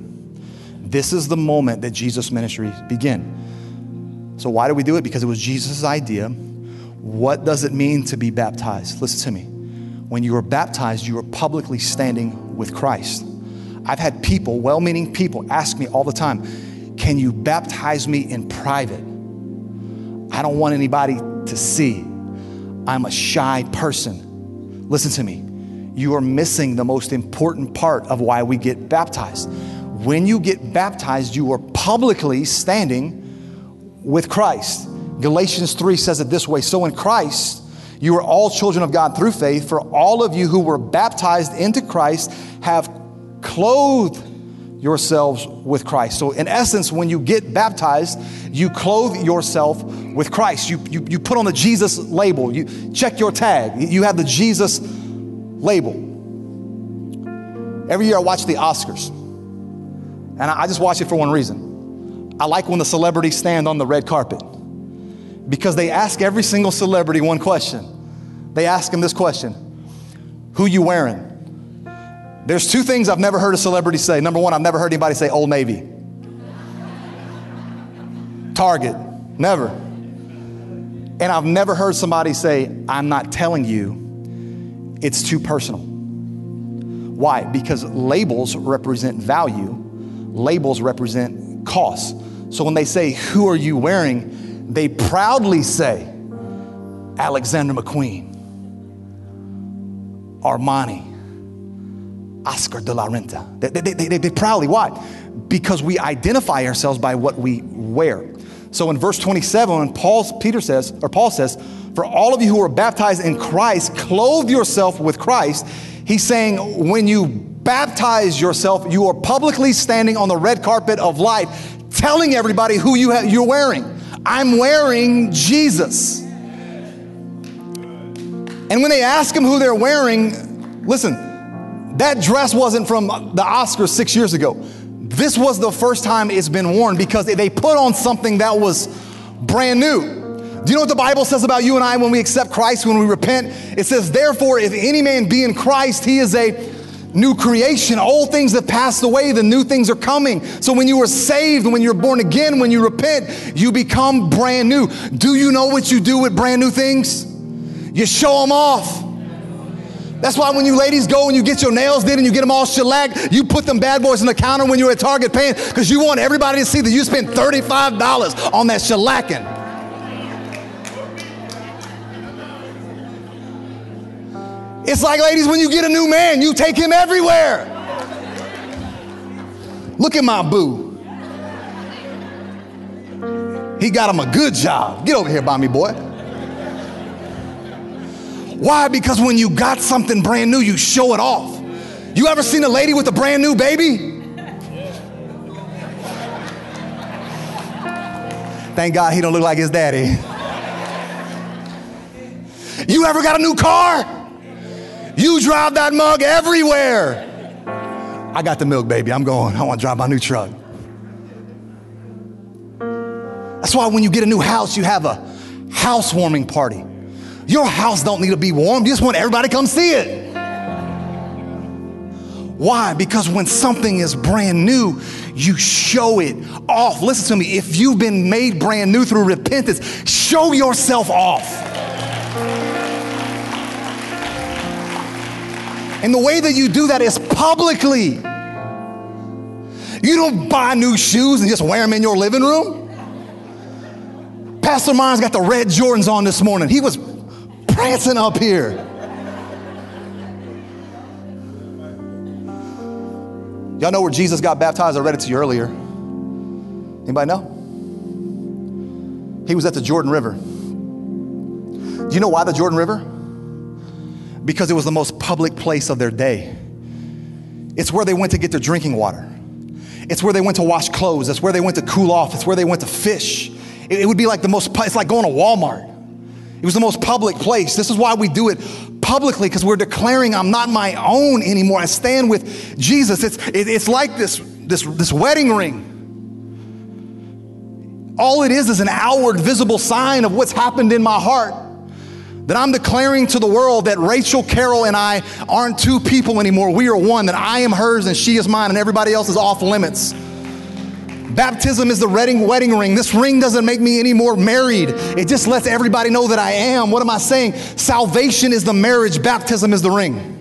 [0.84, 4.36] This is the moment that Jesus' ministry began.
[4.38, 5.04] So, why do we do it?
[5.04, 6.30] Because it was Jesus' idea.
[6.30, 9.02] What does it mean to be baptized?
[9.02, 9.46] Listen to me
[10.08, 13.26] when you are baptized, you are publicly standing with Christ.
[13.88, 18.20] I've had people, well meaning people, ask me all the time, Can you baptize me
[18.20, 19.16] in private?
[20.38, 22.02] I don't want anybody to see.
[22.86, 24.88] I'm a shy person.
[24.88, 25.44] Listen to me.
[26.00, 29.50] You are missing the most important part of why we get baptized.
[30.06, 34.88] When you get baptized, you are publicly standing with Christ.
[35.22, 37.64] Galatians 3 says it this way So in Christ,
[38.00, 41.54] you are all children of God through faith, for all of you who were baptized
[41.56, 42.32] into Christ
[42.62, 42.88] have
[43.42, 44.24] clothed
[44.80, 46.20] yourselves with Christ.
[46.20, 48.20] So, in essence, when you get baptized,
[48.52, 50.70] you clothe yourself with Christ.
[50.70, 54.24] You, you, you put on the Jesus label, you check your tag, you have the
[54.24, 56.06] Jesus label.
[57.90, 62.36] Every year I watch the Oscars, and I just watch it for one reason.
[62.40, 64.42] I like when the celebrities stand on the red carpet
[65.50, 68.54] because they ask every single celebrity one question.
[68.54, 71.27] They ask them this question Who you wearing?
[72.48, 74.22] There's two things I've never heard a celebrity say.
[74.22, 75.84] Number one, I've never heard anybody say Old Navy.
[78.54, 78.95] Target,
[79.38, 79.68] never.
[79.68, 85.82] And I've never heard somebody say, I'm not telling you, it's too personal.
[85.82, 87.43] Why?
[87.43, 89.76] Because labels represent value,
[90.32, 92.16] labels represent cost.
[92.54, 94.74] So when they say, Who are you wearing?
[94.74, 96.04] they proudly say
[97.18, 98.34] Alexander McQueen,
[100.41, 101.16] Armani,
[102.48, 103.60] Oscar de la Renta.
[103.60, 104.89] They, they, they, they, proudly, why?
[105.48, 108.34] Because we identify ourselves by what we wear.
[108.72, 111.62] So in verse 27, when Paul, Peter says, or Paul says,
[111.93, 115.68] for all of you who are baptized in Christ, clothe yourself with Christ.
[116.06, 121.20] He's saying, when you baptize yourself, you are publicly standing on the red carpet of
[121.20, 123.84] life, telling everybody who you ha- you're wearing.
[124.26, 126.22] I'm wearing Jesus.
[128.70, 131.27] And when they ask him who they're wearing, listen,
[131.98, 134.56] that dress wasn't from the Oscars six years ago.
[134.56, 138.88] This was the first time it's been worn because they put on something that was
[139.41, 140.02] brand new.
[140.68, 142.86] Do you know what the Bible says about you and I when we accept Christ,
[142.86, 143.48] when we repent?
[143.78, 146.52] It says, Therefore, if any man be in Christ, he is a
[147.14, 148.00] new creation.
[148.00, 150.43] Old things have passed away, the new things are coming.
[150.62, 154.68] So when you were saved, when you're born again, when you repent, you become brand
[154.68, 154.88] new.
[154.88, 157.26] Do you know what you do with brand new things?
[157.98, 159.07] You show them off.
[160.22, 162.41] That's why when you ladies go and you get your nails did and you get
[162.41, 165.32] them all shellacked, you put them bad boys on the counter when you're at Target
[165.32, 169.57] paying because you want everybody to see that you spent $35 on that shellacking.
[174.89, 177.65] It's like, ladies, when you get a new man, you take him everywhere.
[179.97, 180.88] Look at my boo.
[183.80, 185.05] He got him a good job.
[185.05, 186.07] Get over here by me, boy.
[188.58, 188.88] Why?
[188.88, 191.62] Because when you got something brand new, you show it off.
[192.16, 193.97] You ever seen a lady with a brand new baby?
[198.76, 200.18] Thank God he don't look like his daddy.
[202.91, 204.03] You ever got a new car?
[205.16, 207.24] You drive that mug everywhere.
[208.34, 209.12] I got the milk, baby.
[209.12, 209.55] I'm going.
[209.55, 210.49] I want to drive my new truck.
[213.62, 215.16] That's why when you get a new house, you have a
[215.72, 216.84] housewarming party.
[217.48, 218.86] Your house don't need to be warm.
[218.86, 220.28] You just want everybody to come see it.
[222.58, 222.93] Why?
[222.93, 225.00] Because when something is brand new,
[225.34, 226.36] you show it
[226.68, 227.02] off.
[227.02, 227.58] Listen to me.
[227.58, 231.45] If you've been made brand new through repentance, show yourself off.
[236.04, 238.16] And the way that you do that is publicly.
[240.04, 242.86] You don't buy new shoes and just wear them in your living room.
[244.62, 246.70] Pastor Myers got the red Jordans on this morning.
[246.70, 246.98] He was
[247.78, 248.72] prancing up here.
[253.80, 254.98] Y'all know where Jesus got baptized?
[254.98, 255.66] I read it to you earlier.
[255.66, 257.54] Anybody know?
[259.48, 260.32] He was at the Jordan River.
[260.34, 263.14] Do you know why the Jordan River?
[264.48, 266.56] because it was the most public place of their day.
[267.76, 269.30] It's where they went to get their drinking water.
[270.10, 271.28] It's where they went to wash clothes.
[271.28, 272.34] It's where they went to cool off.
[272.34, 273.52] It's where they went to fish.
[273.90, 275.97] It, would be like the most, it's like going to Walmart.
[276.60, 277.76] It was the most public place.
[277.76, 278.60] This is why we do it
[279.01, 281.80] publicly because we're declaring I'm not my own anymore.
[281.80, 283.24] I stand with Jesus.
[283.24, 285.93] It's, it, it's like this, this, this wedding ring.
[288.18, 291.53] All it is is an outward visible sign of what's happened in my heart
[292.47, 296.72] that I'm declaring to the world that Rachel Carroll and I aren't two people anymore.
[296.72, 299.38] We are one, that I am hers and she is mine, and everybody else is
[299.38, 300.14] off limits.
[301.30, 302.96] Baptism is the wedding, ring.
[302.96, 304.90] This ring doesn't make me any more married.
[304.90, 306.92] It just lets everybody know that I am.
[306.92, 307.54] What am I saying?
[307.54, 310.34] Salvation is the marriage, baptism is the ring.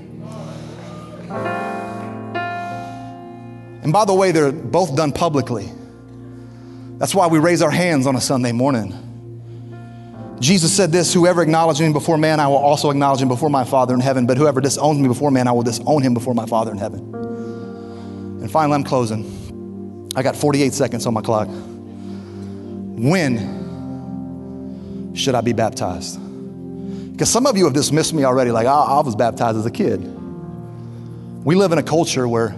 [3.82, 5.70] And by the way, they're both done publicly.
[6.98, 8.94] That's why we raise our hands on a Sunday morning.
[10.40, 13.64] Jesus said this Whoever acknowledges me before man, I will also acknowledge him before my
[13.64, 14.26] Father in heaven.
[14.26, 17.14] But whoever disowns me before man, I will disown him before my Father in heaven.
[18.40, 19.45] And finally, I'm closing.
[20.16, 21.46] I got 48 seconds on my clock.
[22.98, 23.54] When
[25.14, 26.18] should I be baptized?
[27.12, 29.70] Because some of you have dismissed me already, like, I, I was baptized as a
[29.70, 30.00] kid.
[31.44, 32.56] We live in a culture where